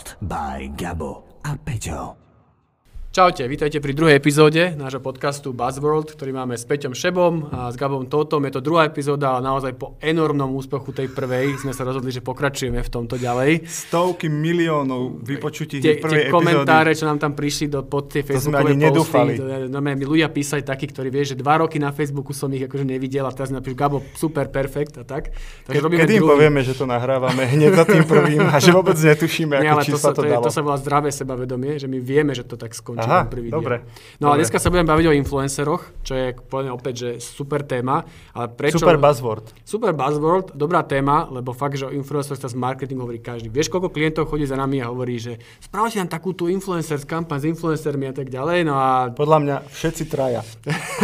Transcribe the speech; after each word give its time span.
Buzzworld 0.00 0.16
by 0.28 0.70
Gabo 0.76 1.22
a 1.44 1.56
Peťo. 1.56 2.29
Čaute, 3.20 3.44
vítajte 3.52 3.84
pri 3.84 3.92
druhej 3.92 4.16
epizóde 4.16 4.72
nášho 4.80 4.96
podcastu 4.96 5.52
Buzzworld, 5.52 6.16
ktorý 6.16 6.32
máme 6.32 6.56
s 6.56 6.64
Peťom 6.64 6.96
Šebom 6.96 7.52
a 7.52 7.68
s 7.68 7.76
Gabom 7.76 8.08
Totom. 8.08 8.48
Je 8.48 8.56
to 8.56 8.64
druhá 8.64 8.88
epizóda, 8.88 9.36
ale 9.36 9.44
naozaj 9.44 9.76
po 9.76 10.00
enormnom 10.00 10.48
úspechu 10.56 10.88
tej 10.96 11.12
prvej 11.12 11.60
sme 11.60 11.76
sa 11.76 11.84
rozhodli, 11.84 12.16
že 12.16 12.24
pokračujeme 12.24 12.80
v 12.80 12.88
tomto 12.88 13.20
ďalej. 13.20 13.68
Stovky 13.68 14.32
miliónov 14.32 15.20
vypočutí 15.20 15.84
Tie, 15.84 16.00
prvej 16.00 16.32
tie 16.32 16.32
komentáre, 16.32 16.96
epizódy. 16.96 17.00
čo 17.04 17.10
nám 17.12 17.18
tam 17.20 17.32
prišli 17.36 17.68
do, 17.68 17.84
pod 17.84 18.08
tie 18.08 18.24
To 18.24 18.40
sme 18.40 18.56
Facebookové 18.56 18.72
ani 18.72 18.84
nedúfali. 18.88 19.32
posty, 19.36 19.68
to, 19.68 19.68
no, 19.68 19.78
mi 19.84 20.04
ľudia 20.08 20.28
písali 20.32 20.62
takí, 20.64 20.88
ktorí 20.88 21.12
vie, 21.12 21.22
že 21.28 21.36
dva 21.36 21.60
roky 21.60 21.76
na 21.76 21.92
Facebooku 21.92 22.32
som 22.32 22.48
ich 22.56 22.64
akože 22.64 22.88
nevidel 22.88 23.28
a 23.28 23.36
teraz 23.36 23.52
napíšu 23.52 23.76
Gabo, 23.76 24.00
super, 24.16 24.48
perfekt 24.48 24.96
a 24.96 25.04
tak. 25.04 25.36
Takže 25.68 25.76
Ke, 25.76 25.84
robíme 25.84 26.08
kedy 26.08 26.12
im 26.16 26.24
povieme, 26.24 26.64
že 26.64 26.72
to 26.72 26.88
nahrávame 26.88 27.44
hneď 27.44 27.76
za 27.76 27.84
tým 27.84 28.08
prvým 28.08 28.48
a 28.48 28.56
že 28.56 28.72
vôbec 28.72 28.96
netušíme, 28.96 29.60
Nie, 29.60 29.76
ale 29.76 29.84
to 29.84 30.00
sa 30.00 30.16
to 30.16 30.24
to, 30.24 30.24
je, 30.24 30.32
dalo. 30.32 30.44
to 30.48 30.52
sa 30.56 30.64
volá 30.64 30.80
zdravé 30.80 31.12
sebavedomie, 31.12 31.76
že 31.76 31.84
my 31.84 32.00
vieme, 32.00 32.32
že 32.32 32.48
to 32.48 32.56
tak 32.56 32.72
skončí 32.72 33.09
Aha, 33.10 33.26
prvý 33.26 33.50
dobre. 33.50 33.82
diel. 33.82 34.18
No 34.22 34.30
a 34.30 34.38
Dobre. 34.38 34.46
dneska 34.46 34.58
sa 34.62 34.70
budeme 34.70 34.86
baviť 34.86 35.06
o 35.10 35.12
influenceroch, 35.18 35.82
čo 36.06 36.12
je 36.14 36.26
povedzme 36.38 36.70
opäť, 36.70 36.94
že 36.94 37.10
super 37.18 37.66
téma. 37.66 38.06
Ale 38.30 38.46
prečo... 38.54 38.78
Super 38.78 38.96
buzzword. 38.96 39.50
Super 39.66 39.90
buzzword, 39.92 40.54
dobrá 40.54 40.86
téma, 40.86 41.26
lebo 41.28 41.50
fakt, 41.50 41.74
že 41.74 41.88
o 41.88 41.92
influenceroch 41.92 42.38
sa 42.38 42.46
z 42.46 42.54
marketingu 42.54 43.02
hovorí 43.02 43.18
každý. 43.18 43.50
Vieš, 43.50 43.68
koľko 43.68 43.90
klientov 43.90 44.30
chodí 44.30 44.46
za 44.46 44.54
nami 44.54 44.78
a 44.78 44.88
hovorí, 44.88 45.18
že 45.18 45.36
spravte 45.58 45.98
nám 45.98 46.08
takú 46.08 46.30
tú 46.32 46.46
influencers 46.46 47.02
kampaň 47.02 47.42
s 47.42 47.46
influencermi 47.50 48.06
a 48.08 48.14
tak 48.14 48.30
ďalej. 48.30 48.62
No 48.62 48.78
a 48.78 49.10
Podľa 49.10 49.38
mňa 49.42 49.56
všetci 49.66 50.02
traja. 50.06 50.40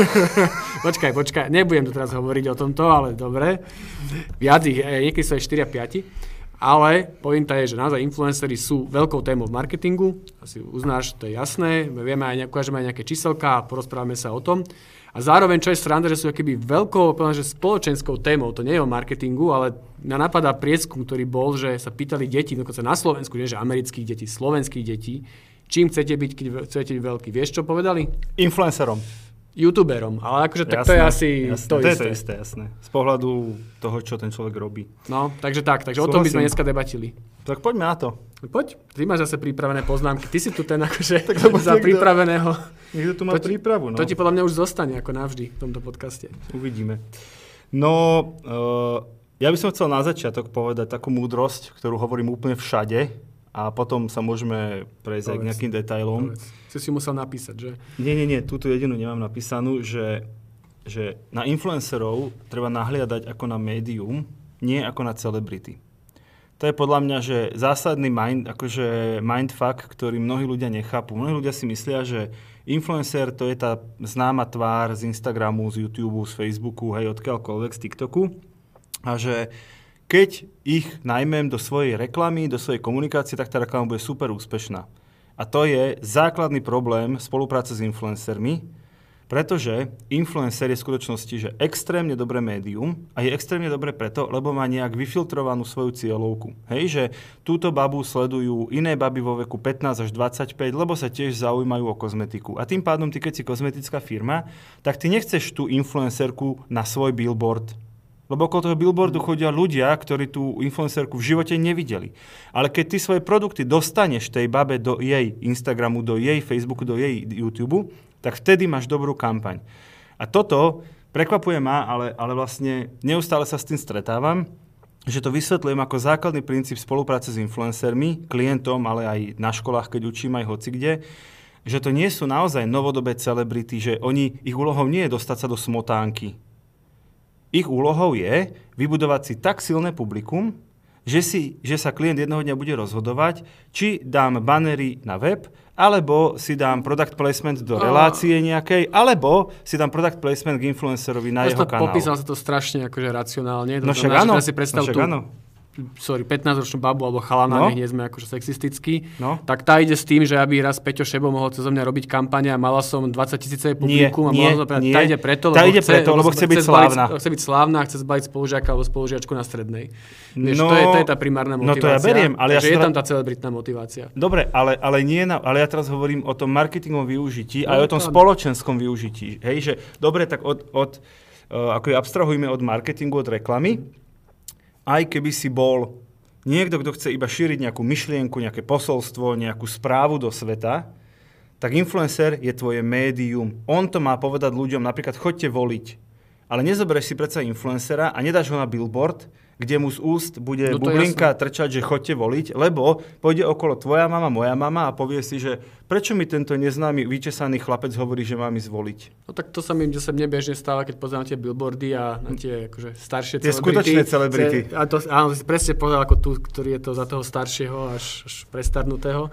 počkaj, 0.87 1.11
počkaj, 1.13 1.45
nebudem 1.51 1.85
tu 1.89 1.93
teraz 1.93 2.13
hovoriť 2.13 2.45
o 2.53 2.55
tomto, 2.55 2.85
ale 2.87 3.13
dobre. 3.17 3.59
Viac 4.39 4.63
ich, 4.69 4.79
eh, 4.79 5.03
niekedy 5.09 5.25
sú 5.25 5.35
aj 5.35 5.43
4 5.43 5.65
a 5.65 5.69
5. 5.69 6.36
Ale 6.57 7.13
pointa 7.21 7.53
je, 7.61 7.77
že 7.77 7.81
naozaj 7.81 8.01
influencery 8.01 8.57
sú 8.57 8.89
veľkou 8.89 9.21
témou 9.21 9.45
v 9.45 9.57
marketingu, 9.61 10.25
asi 10.41 10.65
uznáš, 10.65 11.13
to 11.21 11.29
je 11.29 11.37
jasné, 11.37 11.85
my 11.93 12.01
vieme 12.01 12.25
aj, 12.25 12.49
ukážeme 12.49 12.81
aj 12.81 12.87
nejaké 12.93 13.05
číselka 13.05 13.61
a 13.61 13.65
porozprávame 13.69 14.17
sa 14.17 14.33
o 14.33 14.41
tom. 14.41 14.65
A 15.17 15.21
zároveň, 15.25 15.61
čo 15.61 15.73
je 15.73 15.81
sranda, 15.81 16.13
že 16.13 16.21
sú 16.21 16.29
keby 16.29 16.61
veľkou, 16.61 17.17
že 17.33 17.45
spoločenskou 17.45 18.21
témou, 18.21 18.53
to 18.53 18.61
nie 18.65 18.77
je 18.77 18.85
o 18.85 18.89
marketingu, 18.89 19.49
ale 19.53 19.73
mňa 20.05 20.29
napadá 20.29 20.53
prieskum, 20.53 21.05
ktorý 21.05 21.25
bol, 21.25 21.57
že 21.57 21.77
sa 21.81 21.89
pýtali 21.89 22.29
deti, 22.29 22.53
dokonca 22.53 22.85
na 22.85 22.93
Slovensku, 22.93 23.37
nie 23.37 23.49
že 23.49 23.57
amerických 23.57 24.17
detí, 24.17 24.29
slovenských 24.29 24.85
detí, 24.85 25.25
čím 25.73 25.89
chcete 25.89 26.13
byť, 26.13 26.31
keď 26.37 26.47
chcete 26.69 26.91
byť 26.97 27.03
veľký. 27.05 27.29
Vieš, 27.33 27.61
čo 27.61 27.63
povedali? 27.65 28.09
Influencerom. 28.37 29.01
YouTuberom, 29.57 30.21
ale 30.21 30.53
akože 30.53 30.69
tak 30.69 30.85
to 30.85 30.93
je 30.93 31.01
asi 31.01 31.29
jasné. 31.49 31.65
to, 31.65 31.77
to 31.81 31.89
je 31.89 31.93
isté. 31.97 32.05
to 32.05 32.13
isté, 32.13 32.33
jasné. 32.37 32.65
Z 32.85 32.89
pohľadu 32.93 33.57
toho, 33.81 33.97
čo 34.05 34.21
ten 34.21 34.29
človek 34.29 34.53
robí. 34.53 34.85
No, 35.09 35.33
takže 35.41 35.65
tak, 35.65 35.81
takže 35.81 36.05
o 36.05 36.13
tom 36.13 36.21
by 36.21 36.29
sme 36.29 36.45
Súhlasím. 36.45 36.45
dneska 36.45 36.63
debatili. 36.63 37.09
Tak 37.49 37.65
poďme 37.65 37.89
na 37.89 37.97
to. 37.97 38.09
Poď, 38.53 38.77
ty 38.93 39.09
máš 39.09 39.25
zase 39.25 39.41
pripravené 39.41 39.81
poznámky, 39.81 40.29
ty 40.29 40.37
si 40.37 40.53
tu 40.53 40.61
ten 40.61 40.77
akože 40.77 41.25
Tak 41.33 41.41
lebo 41.41 41.57
za 41.57 41.81
niekto- 41.81 41.89
pripraveného. 41.89 42.51
Niekto 42.93 43.13
tu 43.17 43.23
má 43.25 43.33
To 43.33 43.41
prípravu, 43.41 43.85
no. 43.89 43.97
To 43.97 44.05
ti 44.05 44.13
podľa 44.13 44.33
mňa 44.37 44.43
už 44.45 44.55
zostane 44.55 45.01
ako 45.01 45.11
navždy 45.17 45.45
v 45.49 45.57
tomto 45.57 45.81
podcaste. 45.81 46.29
Uvidíme. 46.53 47.01
No, 47.73 47.93
uh, 48.45 49.09
ja 49.41 49.49
by 49.49 49.57
som 49.57 49.73
chcel 49.73 49.89
na 49.89 50.05
začiatok 50.05 50.53
povedať 50.53 50.93
takú 50.93 51.09
múdrosť, 51.09 51.73
ktorú 51.81 51.97
hovorím 51.97 52.29
úplne 52.29 52.61
všade 52.61 53.09
a 53.57 53.73
potom 53.73 54.13
sa 54.13 54.21
môžeme 54.21 54.85
prejsť 55.01 55.29
aj 55.33 55.37
k 55.41 55.47
nejakým 55.49 55.71
detailom. 55.73 56.23
Povedz. 56.37 56.45
Si 56.77 56.93
si 56.93 56.93
musel 56.93 57.17
napísať, 57.17 57.57
že? 57.57 57.71
Nie, 57.97 58.13
nie, 58.13 58.29
nie, 58.29 58.45
túto 58.45 58.69
jedinú 58.69 59.01
nemám 59.01 59.17
napísanú, 59.17 59.81
že, 59.81 60.29
že 60.85 61.17
na 61.33 61.49
influencerov 61.49 62.37
treba 62.53 62.69
nahliadať 62.69 63.25
ako 63.33 63.45
na 63.49 63.57
médium, 63.57 64.29
nie 64.61 64.85
ako 64.85 65.01
na 65.09 65.17
celebrity. 65.17 65.81
To 66.57 66.65
je 66.65 66.73
podľa 66.73 67.01
mňa, 67.05 67.19
že 67.21 67.39
zásadný 67.53 68.09
mind, 68.09 68.49
akože 68.49 69.21
mindfuck, 69.21 69.93
ktorý 69.93 70.17
mnohí 70.17 70.49
ľudia 70.49 70.73
nechápu. 70.73 71.13
Mnohí 71.13 71.37
ľudia 71.37 71.53
si 71.53 71.69
myslia, 71.69 72.01
že 72.01 72.33
influencer 72.65 73.29
to 73.33 73.45
je 73.49 73.57
tá 73.61 73.77
známa 74.01 74.49
tvár 74.49 74.97
z 74.97 75.05
Instagramu, 75.05 75.69
z 75.69 75.85
YouTube, 75.85 76.25
z 76.25 76.33
Facebooku, 76.33 76.97
hej, 76.97 77.13
odkiaľkoľvek, 77.13 77.73
z 77.77 77.81
TikToku. 77.85 78.23
A 79.05 79.21
že 79.21 79.53
keď 80.09 80.49
ich 80.65 80.89
najmem 81.05 81.53
do 81.53 81.61
svojej 81.61 81.99
reklamy, 81.99 82.49
do 82.49 82.57
svojej 82.57 82.81
komunikácie, 82.81 83.37
tak 83.37 83.53
tá 83.53 83.61
reklama 83.61 83.93
bude 83.93 84.01
super 84.01 84.33
úspešná. 84.33 84.89
A 85.37 85.45
to 85.45 85.69
je 85.69 86.01
základný 86.01 86.65
problém 86.65 87.21
spolupráce 87.21 87.77
s 87.77 87.85
influencermi, 87.85 88.65
pretože 89.27 89.91
influencer 90.07 90.71
je 90.71 90.79
v 90.79 90.85
skutočnosti 90.87 91.37
že 91.37 91.51
extrémne 91.59 92.15
dobré 92.15 92.39
médium 92.39 93.11
a 93.13 93.27
je 93.27 93.35
extrémne 93.35 93.67
dobré 93.67 93.91
preto, 93.91 94.31
lebo 94.31 94.55
má 94.55 94.71
nejak 94.71 94.95
vyfiltrovanú 94.95 95.67
svoju 95.67 95.99
cieľovku. 95.99 96.55
Hej, 96.71 96.83
že 96.87 97.05
túto 97.43 97.75
babu 97.75 98.07
sledujú 98.07 98.71
iné 98.71 98.95
baby 98.95 99.19
vo 99.19 99.43
veku 99.43 99.59
15 99.59 100.07
až 100.07 100.11
25, 100.15 100.55
lebo 100.71 100.95
sa 100.95 101.11
tiež 101.11 101.35
zaujímajú 101.43 101.85
o 101.91 101.99
kozmetiku. 101.99 102.55
A 102.57 102.65
tým 102.65 102.87
pádom 102.87 103.11
ty, 103.11 103.19
keď 103.19 103.43
si 103.43 103.43
kozmetická 103.43 103.99
firma, 103.99 104.47
tak 104.87 104.97
ty 104.97 105.11
nechceš 105.11 105.51
tú 105.53 105.67
influencerku 105.67 106.63
na 106.71 106.87
svoj 106.87 107.11
billboard, 107.11 107.75
lebo 108.27 108.51
okolo 108.51 108.71
toho 108.71 108.77
billboardu 108.79 109.23
chodia 109.23 109.55
ľudia, 109.55 109.95
ktorí 109.95 110.31
tú 110.31 110.59
influencerku 110.63 111.15
v 111.19 111.27
živote 111.35 111.55
nevideli. 111.55 112.11
Ale 112.51 112.71
keď 112.71 112.85
ty 112.95 112.99
svoje 112.99 113.21
produkty 113.23 113.63
dostaneš 113.63 114.35
tej 114.35 114.51
babe 114.51 114.83
do 114.83 114.99
jej 114.99 115.39
Instagramu, 115.43 116.03
do 116.03 116.19
jej 116.19 116.43
Facebooku, 116.43 116.83
do 116.83 116.99
jej 116.99 117.23
YouTube, 117.23 117.91
tak 118.19 118.39
vtedy 118.43 118.67
máš 118.67 118.91
dobrú 118.91 119.15
kampaň. 119.15 119.63
A 120.19 120.27
toto 120.27 120.83
prekvapuje 121.15 121.63
ma, 121.63 121.87
ale, 121.87 122.13
ale 122.19 122.33
vlastne 122.35 122.91
neustále 123.07 123.47
sa 123.47 123.57
s 123.57 123.69
tým 123.69 123.79
stretávam, 123.79 124.45
že 125.07 125.23
to 125.23 125.31
vysvetľujem 125.31 125.79
ako 125.79 125.97
základný 126.03 126.43
princíp 126.43 126.83
spolupráce 126.83 127.31
s 127.31 127.39
influencermi, 127.39 128.27
klientom, 128.27 128.83
ale 128.91 129.03
aj 129.07 129.21
na 129.39 129.55
školách, 129.55 129.87
keď 129.87 130.03
učím 130.11 130.35
aj 130.43 130.51
hocikde, 130.51 130.93
že 131.67 131.79
to 131.79 131.95
nie 131.95 132.11
sú 132.11 132.27
naozaj 132.27 132.67
novodobé 132.67 133.15
celebrity, 133.15 133.79
že 133.79 133.93
oni, 134.03 134.39
ich 134.43 134.55
úlohou 134.55 134.87
nie 134.91 135.07
je 135.07 135.15
dostať 135.15 135.47
sa 135.47 135.51
do 135.51 135.55
smotánky, 135.55 136.35
ich 137.57 137.67
úlohou 137.67 138.13
je 138.13 138.53
vybudovať 138.77 139.21
si 139.25 139.35
tak 139.41 139.65
silné 139.65 139.97
publikum, 139.97 140.53
že, 141.07 141.23
si, 141.23 141.43
že 141.63 141.79
sa 141.79 141.95
klient 141.95 142.19
jednoho 142.19 142.43
dňa 142.43 142.59
bude 142.59 142.75
rozhodovať, 142.75 143.47
či 143.71 144.03
dám 144.03 144.43
banery 144.43 144.99
na 145.07 145.17
web, 145.17 145.47
alebo 145.79 146.35
si 146.35 146.59
dám 146.59 146.83
product 146.83 147.15
placement 147.15 147.63
do 147.63 147.79
relácie 147.79 148.35
nejakej, 148.43 148.91
alebo 148.91 149.55
si 149.63 149.79
dám 149.79 149.93
product 149.93 150.19
placement 150.19 150.59
k 150.59 150.67
influencerovi 150.73 151.31
na 151.31 151.47
jeho 151.47 151.63
Prosto 151.63 151.71
kanál. 151.71 151.85
popísal 151.89 152.15
sa 152.19 152.25
to 152.27 152.35
strašne 152.35 152.91
akože 152.91 153.09
racionálne. 153.13 153.79
To 153.81 153.87
No 153.87 153.93
však 153.95 154.13
áno, 154.13 154.41
si 154.43 154.51
predstav 154.51 154.83
no 154.83 154.87
však 154.89 154.97
tú, 154.97 155.05
áno. 155.05 155.19
Sorry, 155.95 156.23
15-ročnú 156.23 156.79
babu 156.79 157.05
alebo 157.05 157.19
chalana, 157.19 157.57
No. 157.57 157.67
nech 157.67 157.77
nie 157.77 157.85
sme 157.85 158.05
akože 158.05 158.27
sexistickí, 158.29 159.07
No. 159.17 159.37
tak 159.41 159.61
tá 159.61 159.77
ide 159.77 159.93
s 159.93 160.03
tým, 160.03 160.23
že 160.23 160.35
aby 160.35 160.59
raz 160.59 160.77
Peťo 160.77 161.03
Šebo 161.03 161.29
mohol 161.29 161.49
cez 161.49 161.63
mňa 161.63 161.83
robiť 161.83 162.05
kampane 162.07 162.49
a 162.49 162.57
mala 162.57 162.81
som 162.81 163.05
20 163.05 163.15
tisícové 163.37 163.73
Nie, 163.73 163.81
publikum 164.09 164.25
a 164.25 164.31
nie, 164.31 164.41
mohla 164.43 164.53
som 164.55 164.67
povedať, 164.67 164.81
tá 164.87 165.01
ide 165.03 165.17
preto, 165.17 165.47
Tá 165.49 165.61
lebo 165.61 165.69
ide 165.69 165.81
chce, 165.81 165.91
preto, 165.93 166.09
lebo 166.13 166.31
chce 166.31 166.47
byť 166.47 166.59
zbaliť- 166.59 166.93
slávna. 166.93 167.05
chce 167.13 167.29
byť 167.29 167.41
slávna 167.41 167.77
a 167.77 167.85
chce 167.85 167.97
zbaliť 167.99 168.25
spolužiaka 168.27 168.69
alebo 168.69 168.85
spolužiačku 168.85 169.33
na 169.33 169.43
strednej. 169.43 169.85
Vieš, 170.33 170.57
No, 170.57 170.67
to, 170.67 170.75
je, 170.75 170.85
to 170.87 170.99
je 170.99 171.07
tá 171.07 171.17
primárna 171.17 171.55
no 171.55 171.65
to 171.69 171.77
motivácia. 171.77 171.93
ja 171.93 172.01
beriem, 172.03 172.33
ale 172.35 172.51
ja 172.53 172.61
je 172.63 172.77
tam 172.77 172.91
tá 172.91 173.03
celebritná 173.03 173.49
motivácia. 173.49 174.05
Dobre, 174.13 174.49
ale, 174.51 174.77
ale, 174.77 174.99
nie 175.03 175.23
na, 175.23 175.37
ale 175.39 175.59
ja 175.59 175.67
teraz 175.67 175.87
hovorím 175.87 176.23
o 176.23 176.33
tom 176.33 176.49
marketingovom 176.51 177.05
využití 177.05 177.63
No, 177.63 177.69
a 177.69 177.73
aj 177.77 177.81
o 177.83 177.89
tom 177.89 177.99
to 177.99 178.07
spoločenskom 178.07 178.77
využití. 178.77 179.41
Hej, 179.41 179.57
že 179.59 179.73
dobre, 179.97 180.25
tak 180.25 180.41
od, 180.43 180.69
od 180.71 181.01
uh, 181.49 181.75
ako 181.75 181.93
abstrahujme 181.93 182.47
od 182.47 182.61
marketingu, 182.61 183.17
od 183.17 183.29
reklamy, 183.31 183.81
aj 184.87 185.03
keby 185.11 185.35
si 185.35 185.51
bol 185.51 185.99
niekto, 186.47 186.79
kto 186.79 186.95
chce 186.95 187.09
iba 187.11 187.27
šíriť 187.27 187.67
nejakú 187.67 187.83
myšlienku, 187.83 188.39
nejaké 188.39 188.63
posolstvo, 188.63 189.35
nejakú 189.35 189.67
správu 189.67 190.23
do 190.23 190.31
sveta, 190.31 190.87
tak 191.59 191.75
influencer 191.75 192.39
je 192.39 192.55
tvoje 192.55 192.87
médium. 192.87 193.59
On 193.67 193.85
to 193.91 193.99
má 193.99 194.15
povedať 194.15 194.55
ľuďom, 194.55 194.87
napríklad 194.87 195.19
chodte 195.19 195.51
voliť. 195.51 195.99
Ale 196.47 196.63
nezoberieš 196.63 197.11
si 197.11 197.15
predsa 197.19 197.43
influencera 197.43 198.15
a 198.15 198.19
nedáš 198.23 198.55
ho 198.55 198.57
na 198.57 198.71
billboard, 198.71 199.27
kde 199.57 199.81
mu 199.81 199.89
z 199.89 199.97
úst 200.05 200.37
bude 200.37 200.69
No 200.69 200.77
bublinka 200.77 201.33
trčať, 201.33 201.81
že 201.81 201.81
chodte 201.81 202.13
voliť, 202.13 202.53
lebo 202.53 203.01
pôjde 203.25 203.49
okolo 203.49 203.81
tvoja 203.81 204.05
mama, 204.05 204.29
moja 204.29 204.53
mama 204.53 204.85
a 204.85 204.93
povie 204.93 205.25
si, 205.25 205.41
že 205.41 205.57
prečo 205.89 206.13
mi 206.13 206.29
tento 206.29 206.53
neznámy 206.53 207.09
vyčesaný 207.09 207.65
chlapec 207.65 207.97
hovorí, 207.97 208.21
že 208.21 208.37
mám 208.37 208.53
ísť 208.53 208.69
voliť. 208.69 208.99
No 209.25 209.33
tak 209.33 209.57
to 209.57 209.65
sa 209.65 209.73
mi 209.73 209.89
zase 209.89 210.13
mne 210.13 210.29
bežne 210.29 210.53
stáva, 210.53 210.85
keď 210.85 211.01
pozerám 211.01 211.25
tie 211.25 211.41
billboardy 211.41 211.97
a 211.97 212.21
na 212.21 212.37
tie 212.37 212.69
akože 212.69 213.01
staršie 213.01 213.41
Tie 213.41 213.49
skutočné 213.49 214.05
celebrity. 214.05 214.69
A 214.77 214.85
to, 214.85 215.01
áno, 215.09 215.33
si 215.33 215.41
presne 215.49 215.73
povedal 215.73 216.05
ako 216.05 216.17
tu, 216.21 216.31
ktorý 216.37 216.77
je 216.77 216.81
to 216.85 216.93
za 216.93 217.09
toho 217.09 217.25
staršieho 217.25 217.97
až, 217.97 218.29
až 218.29 218.35
prestarnutého. 218.53 219.33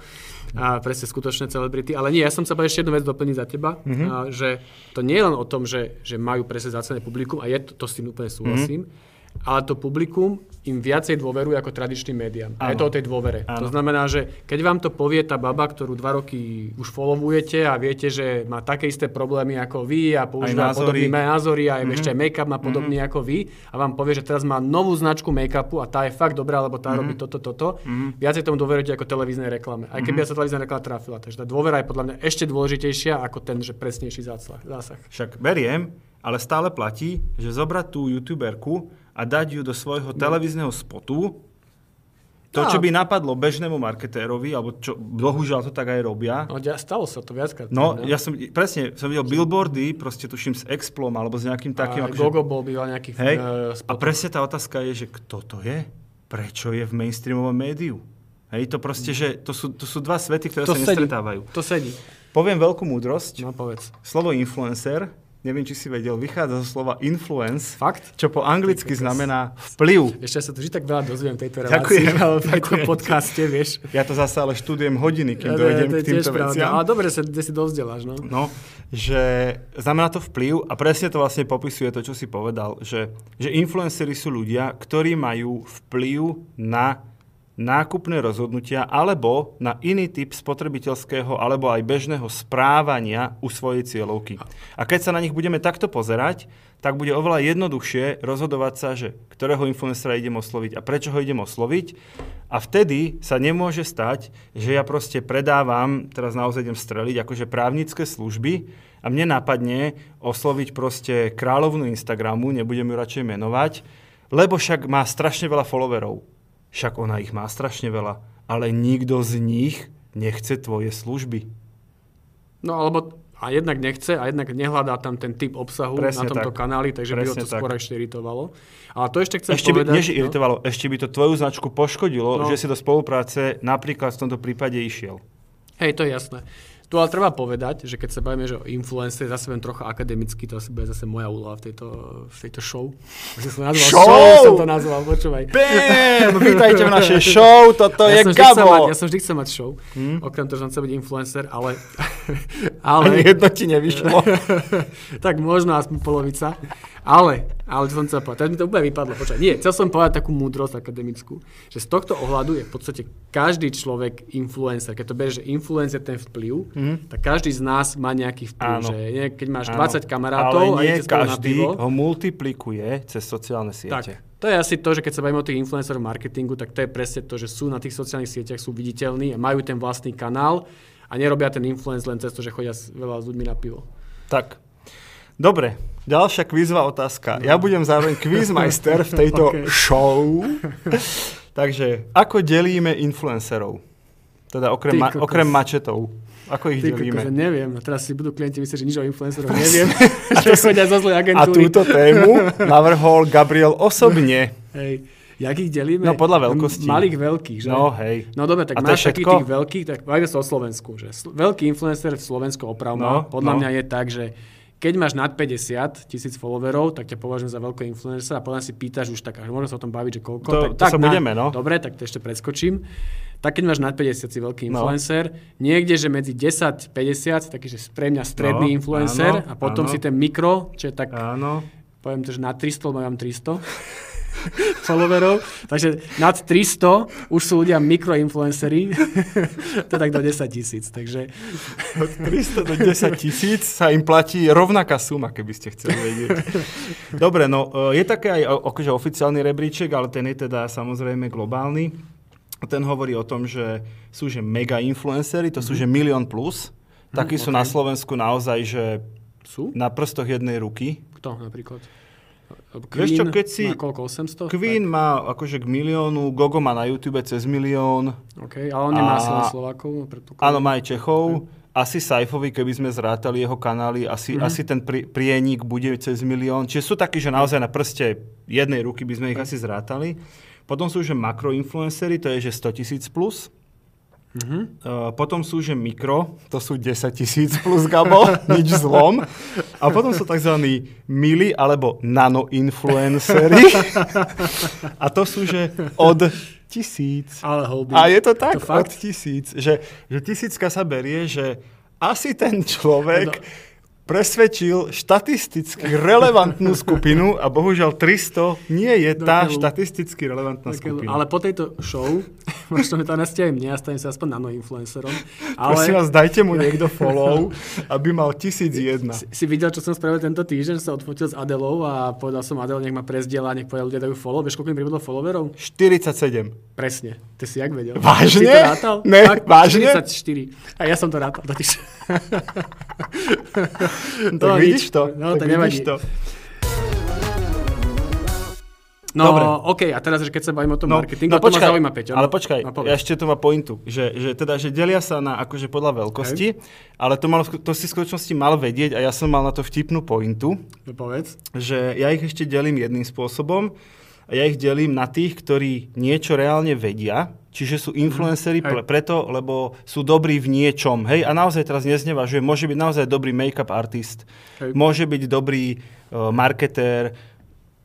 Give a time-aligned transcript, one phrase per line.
[0.54, 1.98] A presne skutočné celebrity.
[1.98, 3.90] Ale nie, ja som sa ešte jednu vec doplniť za teba, Mhm.
[3.90, 4.08] mm-hmm.
[4.08, 4.62] a, že
[4.94, 7.74] to nie je len o tom, že, že majú presne zacené publikum a je to,
[7.75, 9.12] to s tým úplne súhlasím, Mhm.
[9.41, 12.51] Ale to publikum im viacej dôveruje ako tradičným médiám.
[12.56, 12.81] A je Áno.
[12.81, 13.44] to o tej dôvere.
[13.44, 13.71] To Áno.
[13.71, 18.07] znamená, že keď vám to povie tá baba, ktorú dva roky už followujete a viete,
[18.07, 21.95] že má také isté problémy ako vy a používa podobné názory a mm-hmm.
[22.00, 23.12] ešte aj make-up má podobný mm-hmm.
[23.12, 26.39] ako vy a vám povie, že teraz má novú značku make-upu a tá je fakt
[26.39, 27.00] dobrá, lebo tá mm-hmm.
[27.03, 28.24] robí toto, toto, mm-hmm.
[28.24, 29.91] viacej tomu dôverujete ako televíznej reklame.
[29.91, 30.31] Aj keby mm-hmm.
[30.31, 31.19] sa televízna reklama trafila.
[31.19, 34.63] Takže tá dôvera je podľa mňa ešte dôležitejšia ako ten, že presnejší zásah.
[34.63, 35.00] zásah.
[35.12, 35.91] Však beriem,
[36.24, 41.38] ale stále platí, že zobrať tú youtuberku a dať ju do svojho televízneho spotu,
[42.50, 42.69] to, No.
[42.69, 47.18] čo by napadlo bežnému marketérovi, alebo čo bohužiaľ to tak aj robia, No, stalo sa
[47.18, 47.65] to viackrát.
[47.69, 48.06] No, ne?
[48.06, 52.06] ja som, presne, som videl billboardy, proste tuším s Explom, alebo s nejakým takým...
[52.06, 55.38] a akože- Gogo bol býval nejaký Hej, uh, a presne tá otázka je, že kto
[55.42, 55.81] to je?
[56.30, 57.98] Prečo je v mainstreamovom médiu?
[58.54, 60.94] Hej, to proste, že to sú, to sú dva svety, ktoré to sa sedí.
[60.94, 61.50] nestretávajú.
[61.50, 61.89] To sedí.
[62.30, 63.42] Poviem veľkú múdrosť.
[63.42, 63.89] No povedz.
[64.06, 65.10] Slovo influencer,
[65.44, 68.16] neviem, či si vedel, vychádza zo slova influence, Fakt?
[68.16, 70.24] čo po anglicky znamená vplyv.
[70.24, 72.86] Ešte sa tu vždy tak veľa dozviem tejto Ďakujem, relácii, ale v tejto ďakujem.
[72.88, 73.69] podcaste, vieš.
[73.92, 76.68] Ja to zase ale študujem hodiny, kým Ja, dojdem to je k týmto veciam.
[76.72, 78.16] Ale dobre, sa, kde si dozdeláš, no.
[78.24, 78.44] No,
[78.90, 79.22] že
[79.75, 84.16] znamená to vplyv a presne to vlastne popisuje to, čo si povedal, že, že influenceri
[84.16, 87.12] sú ľudia, ktorí majú vplyv na
[87.53, 94.41] nákupné rozhodnutia alebo na iný typ spotrebiteľského alebo aj bežného správania u svojej cieľovky.
[94.73, 96.50] A keď sa na nich budeme takto pozerať,
[96.83, 101.39] tak bude oveľa jednoduchšie rozhodovať sa, že ktorého influencera idem osloviť a prečo ho idem
[101.39, 101.95] osloviť.
[102.51, 108.03] A vtedy sa nemôže stať, že ja proste predávam, teraz naozaj idem streliť, akože právnické
[108.03, 108.67] služby
[109.00, 113.73] a mne napadne osloviť proste kráľovnú Instagramu, nebudem ju radšej menovať,
[114.33, 116.32] lebo však má strašne veľa followerov.
[116.74, 119.75] Však ona ich má strašne veľa, ale nikto z nich
[120.12, 121.46] nechce tvoje služby.
[122.62, 126.50] No alebo a jednak nechce a jednak nehľadá tam ten typ obsahu Presne na tomto
[126.50, 126.58] tak.
[126.58, 127.60] kanáli, takže by ho Presne to tak.
[127.60, 128.44] skôr ešte iritovalo.
[128.94, 129.94] Ale to ešte chcem Ešte by, povedať...
[129.94, 132.48] nie, že iritovalo, ešte by to tvoju značku poškodilo, No.
[132.48, 135.20] že si do spolupráce napríklad v tomto prípade išiel.
[135.75, 136.40] Hej, to je jasné.
[136.94, 140.45] Tu ale treba povedať, že keď sa bavíme že o influencer, zase budem trocha akademicky,
[140.45, 141.88] to asi bude zase moja úloha v tejto,
[142.30, 142.94] v tejto show.
[143.42, 144.06] Že som nazval Show!
[144.06, 145.50] show som to nazval, počúvaj.
[145.50, 146.38] Bam!
[146.54, 148.94] Vítajte v našej show, toto ja je chcel mať, Gabo.
[148.94, 150.22] ja som vždy chcel mať show, hmm?
[150.22, 151.74] okrem toho, že som chcel byť influencer, ale...
[152.86, 154.13] Ani ale jedno ti nevyšlo.
[155.25, 156.54] tak možno aspoň polovica.
[157.03, 159.13] Ale, ale čo som chcel povedať, teraz mi to úplne vypadlo.
[159.19, 163.01] Počkaj, nie, chcel som povedať takú múdrosť akademickú, že z tohto ohľadu je v podstate
[163.27, 164.95] každý človek influencer.
[164.95, 166.95] Keď to berieš, že influencer ten vplyv, mm.
[167.11, 168.75] tak každý z nás má nejaký vplyv.
[168.79, 168.88] Áno.
[168.88, 169.83] Že nie, keď máš Áno.
[169.83, 174.07] 20 kamarátov Ale a nie idete spolu na každý pivo, ho multiplikuje cez sociálne tak,
[174.07, 174.13] siete.
[174.39, 176.89] to je asi to, že keď sa bavíme o tých influencerov marketingu, tak to je
[176.89, 180.63] presne to, že sú na tých sociálnych sieťach, sú viditeľní a majú ten vlastný kanál
[181.11, 183.85] a nerobia ten influence len cez to, že chodia veľa s ľuďmi na pivo.
[184.31, 184.57] Tak,
[185.35, 185.75] dobre.
[186.03, 187.39] Ďalšia kvízová otázka.
[187.39, 189.71] Ja budem zároveň quizmeister v tejto Ok.
[189.71, 190.44] show.
[191.53, 193.80] Takže, ako delíme influencerov?
[194.50, 196.12] Teda okrem, ma, okrem mačetov.
[196.45, 197.24] Ako ich Ty delíme?
[197.24, 199.88] kokos, neviem, a teraz si budú klienti myslieť, že nič o influenceroch neviem,
[200.44, 201.56] že chodia zo zlej A agentúry.
[201.65, 202.29] túto tému
[202.59, 204.51] navrhol Gabriel osobne.
[204.75, 205.07] Hej.
[205.39, 206.06] Jak ich delíme?
[206.06, 206.86] No, podľa veľkosti.
[206.86, 207.69] Malých, veľkých, že?
[207.71, 208.29] No, hej.
[208.38, 211.09] No dobre, tak A to máš takých tých veľkých, tak bavíme sa o Slovensku, že
[211.25, 213.59] veľký influencer v Slovensku oprav No, podľa no.
[213.59, 214.25] mňa je tak, že
[214.83, 218.75] keď máš nad 50 tisíc followerov, tak ťa považujem za veľkého influencera a potom si
[218.75, 220.50] pýtaš už tak, až môžeme sa o tom baviť, že koľko.
[220.51, 221.47] To- tak, to tak sa budeme, no.
[221.50, 222.83] Dobre, tak to ešte preskočím.
[223.39, 224.83] Tak keď máš nad 50 si veľký No.
[224.83, 229.55] influencer, niekde, že medzi 10 50, taký, že pre mňa stredný No, influencer áno, a
[229.55, 229.91] potom áno.
[229.91, 231.63] si ten mikro, čo je tak Áno.
[232.00, 233.60] poviem to, že na 300, lebo mám 300
[234.88, 238.94] followerov, takže nad 300 už sú ľudia mikroinfluenceri,
[239.90, 241.30] to tak do 10 tisíc, takže
[242.04, 246.30] Od 300 do 10 tisíc sa im platí rovnaká suma, keby ste chceli vedieť.
[247.16, 251.94] Dobre, no e, je také aj akože oficiálny rebríček, ale ten je teda samozrejme globálny.
[252.63, 256.72] Ten hovorí o tom, že sú že mega influencery, to sú že milión plus.
[257.13, 257.58] Takí sú ok.
[257.60, 258.86] na Slovensku naozaj, že
[259.46, 259.70] sú?
[259.75, 261.04] na prstoch jednej ruky.
[261.20, 261.84] Kto napríklad?
[262.73, 264.50] Vieš čo, keď si- Má koľko, 800?
[264.50, 268.93] Queen má akože k miliónu, Gogo má na YouTube cez milión, Tak, OK, ale on
[268.93, 270.09] nemá A- asi len Slovákov,
[270.39, 271.45] áno, má aj Čechov.
[271.71, 274.41] Asi Saifovi, keby sme zrátali jeho kanály, asi, Mhm.
[274.41, 276.65] asi ten pri, prienik bude cez milión.
[276.65, 280.13] Čiže sú takí, že naozaj na prste jednej ruky by sme ich asi zrátali.
[280.63, 283.50] Potom sú že makroinfluencery, to je že 100 tisíc plus.
[284.34, 284.82] Mhm.
[284.82, 288.25] Uh, potom sú že mikro, to sú 10 tisíc plus, Gabo,
[288.58, 289.22] nič zlom.
[289.78, 290.58] A potom sú tzv.
[291.06, 293.62] mili alebo nanoinfluencery.
[295.04, 295.70] A to sú že
[296.02, 296.18] od
[296.66, 297.46] tisíc.
[297.46, 297.94] Ale houby.
[297.94, 298.98] A je to tak, To od fakt?
[298.98, 299.54] tisíc.
[299.54, 301.62] Že, že tisícka sa berie, že
[302.02, 303.38] asi ten človek
[304.03, 309.55] presvedčil štatisticky relevantnú skupinu a bohužiaľ 300 nie je tá Dokeľu.
[309.63, 311.07] štatisticky relevantná skupina.
[311.15, 312.19] Ale po tejto show,
[312.74, 315.13] možno mi to nastia aj mne, ja stanem sa aspoň nano-influencerom,
[315.55, 317.55] Prosím ale vás, dajte mu niekto follow,
[317.88, 319.07] aby mal 1001.
[319.15, 322.60] si, si videl, čo som spravil tento týždeň, sa odfotil s Adelou a povedal som
[322.60, 324.43] Adel, nech ma prezdiela, nech povedal ľudia dajú follow.
[324.43, 325.55] Vieš, koľko mi pribudlo followerov?
[325.55, 326.75] 47.
[326.75, 327.24] Presne.
[327.39, 327.95] Ty si jak vedel?
[328.03, 328.43] Vážne?
[328.43, 328.95] Si to rátal?
[329.07, 329.88] Ne, Fakt, vážne?
[329.95, 330.75] 44.
[330.75, 331.43] A ja som to rátal
[332.93, 334.91] Tak No, vidíš nič.
[334.91, 335.01] to?
[335.13, 335.71] No, tak to nevadí.
[335.73, 335.95] vidíš to.
[339.13, 339.45] No, Dobre.
[339.67, 341.50] OK, a teraz, že keď sa bavíme o tom No, marketingu, no a to ma
[341.51, 342.13] počkaj, zaujíma, Peťo.
[342.17, 345.38] ale počkaj, No, ja ešte to má pointu, že, že, teda, že delia sa na
[345.38, 346.57] akože podľa veľkosti,
[346.97, 349.62] ale to, mal, to si v skutočnosti mal vedieť a ja som mal na to
[349.62, 351.38] vtipnú pointu, No, povedz.
[351.53, 353.77] že ja ich ešte delím jedným spôsobom
[354.34, 358.66] ja ich delím na tých, ktorí niečo reálne vedia, čiže sú Mhm.
[358.66, 358.74] Hej.
[358.74, 361.06] pre, preto, lebo sú dobrí v niečom.
[361.06, 364.25] Hej, a naozaj teraz neznevažujem, môže byť naozaj dobrý make-up artist,
[364.58, 364.74] Hej.
[364.74, 367.13] môže byť dobrý uh, marketér,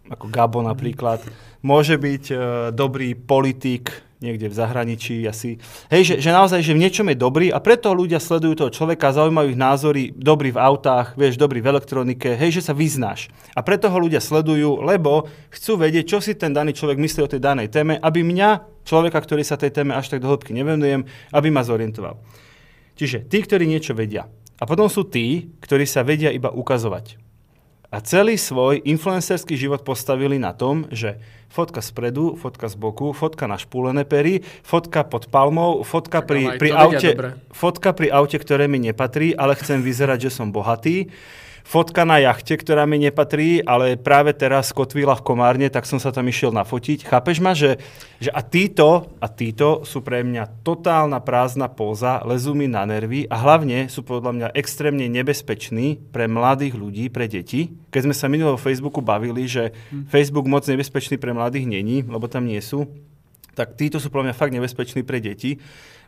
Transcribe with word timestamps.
ako 0.09 0.33
Gabo 0.33 0.65
napríklad, 0.65 1.21
môže 1.61 2.01
byť 2.01 2.25
uh, 2.33 2.39
dobrý 2.73 3.13
politik, 3.13 3.93
niekde 4.19 4.51
v 4.51 4.55
zahraničí 4.55 5.23
asi. 5.27 5.63
Hej, 5.91 6.03
že, 6.03 6.15
že 6.19 6.31
naozaj, 6.35 6.61
že 6.63 6.75
v 6.75 6.83
niečom 6.83 7.07
je 7.07 7.17
dobrý 7.19 7.47
a 7.55 7.63
preto 7.63 7.95
ľudia 7.95 8.19
sledujú 8.19 8.55
toho 8.59 8.71
človeka, 8.75 9.15
zaujímajú 9.15 9.55
ich 9.55 9.59
názory, 9.59 10.03
dobrý 10.11 10.51
v 10.55 10.59
autách, 10.59 11.15
vieš, 11.15 11.39
dobrý 11.39 11.63
v 11.63 11.71
elektronike, 11.79 12.35
hej, 12.35 12.59
že 12.59 12.67
sa 12.67 12.75
vyznáš. 12.75 13.31
A 13.55 13.63
preto 13.63 13.87
ho 13.87 13.99
ľudia 13.99 14.19
sledujú, 14.19 14.83
lebo 14.83 15.31
chcú 15.55 15.79
vedieť, 15.79 16.05
čo 16.05 16.19
si 16.19 16.35
ten 16.35 16.51
daný 16.51 16.75
človek 16.75 16.99
myslí 16.99 17.21
o 17.23 17.31
tej 17.31 17.41
danej 17.43 17.71
téme, 17.71 17.95
aby 17.99 18.27
mňa, 18.27 18.83
človeka, 18.83 19.23
ktorý 19.23 19.47
sa 19.47 19.61
tej 19.61 19.71
téme 19.71 19.95
až 19.95 20.11
tak 20.11 20.25
do 20.25 20.33
hĺbky 20.33 20.57
nevenujem, 20.57 21.07
aby 21.31 21.49
ma 21.53 21.63
zorientoval. 21.63 22.19
Čiže 22.99 23.31
tí, 23.31 23.39
ktorí 23.45 23.71
niečo 23.71 23.95
vedia. 23.95 24.27
A 24.59 24.67
potom 24.67 24.91
sú 24.91 25.07
tí, 25.07 25.55
ktorí 25.63 25.87
sa 25.87 26.03
vedia 26.03 26.35
iba 26.35 26.51
ukazovať. 26.51 27.28
A 27.89 28.05
celý 28.05 28.37
svoj 28.37 28.85
influencerský 28.85 29.57
život 29.57 29.81
postavili 29.81 30.37
na 30.37 30.53
tom, 30.53 30.85
že 30.93 31.17
fotka 31.49 31.81
spredu, 31.81 32.37
fotka 32.37 32.69
z 32.69 32.77
boku, 32.77 33.17
fotka 33.17 33.49
na 33.49 33.57
špúlené 33.57 34.05
pery, 34.05 34.45
fotka 34.61 35.01
pod 35.09 35.33
palmou, 35.33 35.81
fotka 35.89 36.21
pri, 36.21 36.61
pri 36.61 36.77
aute, 36.77 37.11
dobre. 37.17 37.31
fotka 37.49 37.97
pri 37.97 38.13
aute, 38.13 38.37
ktoré 38.37 38.69
mi 38.69 38.77
nepatrí, 38.77 39.33
ale 39.33 39.57
chcem 39.57 39.81
vyzerať, 39.81 40.29
že 40.29 40.37
som 40.37 40.53
bohatý. 40.53 41.09
Fotka 41.69 42.09
na 42.09 42.17
jachte, 42.17 42.57
ktorá 42.57 42.89
mi 42.89 42.97
nepatrí, 42.97 43.61
ale 43.61 44.01
práve 44.01 44.33
teraz 44.33 44.73
kotvila 44.73 45.13
v 45.13 45.21
Komárne, 45.21 45.69
tak 45.69 45.85
som 45.85 46.01
sa 46.01 46.09
tam 46.09 46.25
išiel 46.25 46.49
nafotiť. 46.49 47.05
Chápeš 47.05 47.45
ma, 47.45 47.53
že, 47.53 47.77
že 48.17 48.33
a 48.33 48.41
títo, 48.41 49.13
a 49.21 49.29
títo 49.29 49.85
sú 49.85 50.01
pre 50.01 50.25
mňa 50.25 50.65
totálna 50.65 51.21
prázdna 51.21 51.69
póza, 51.69 52.25
lezú 52.25 52.57
mi 52.57 52.73
na 52.73 52.89
nervy 52.89 53.29
a 53.29 53.37
hlavne 53.37 53.93
sú 53.93 54.01
podľa 54.01 54.33
mňa 54.33 54.49
extrémne 54.57 55.13
nebezpeční 55.13 56.01
pre 56.09 56.25
mladých 56.25 56.73
ľudí, 56.73 57.13
pre 57.13 57.29
deti. 57.29 57.77
Keď 57.93 58.01
sme 58.01 58.17
sa 58.17 58.33
minulého 58.33 58.57
Facebooku 58.57 59.05
bavili, 59.05 59.45
že 59.45 59.77
Facebook 60.09 60.49
moc 60.49 60.65
nebezpečný 60.65 61.21
pre 61.21 61.37
mladých 61.37 61.69
není, 61.69 62.01
lebo 62.01 62.33
tam 62.33 62.49
nie 62.49 62.65
sú, 62.65 62.89
tak 63.53 63.77
títo 63.77 64.01
sú 64.01 64.09
podľa 64.09 64.33
mňa 64.33 64.41
fakt 64.41 64.57
nebezpeční 64.57 65.05
pre 65.05 65.21
deti, 65.21 65.61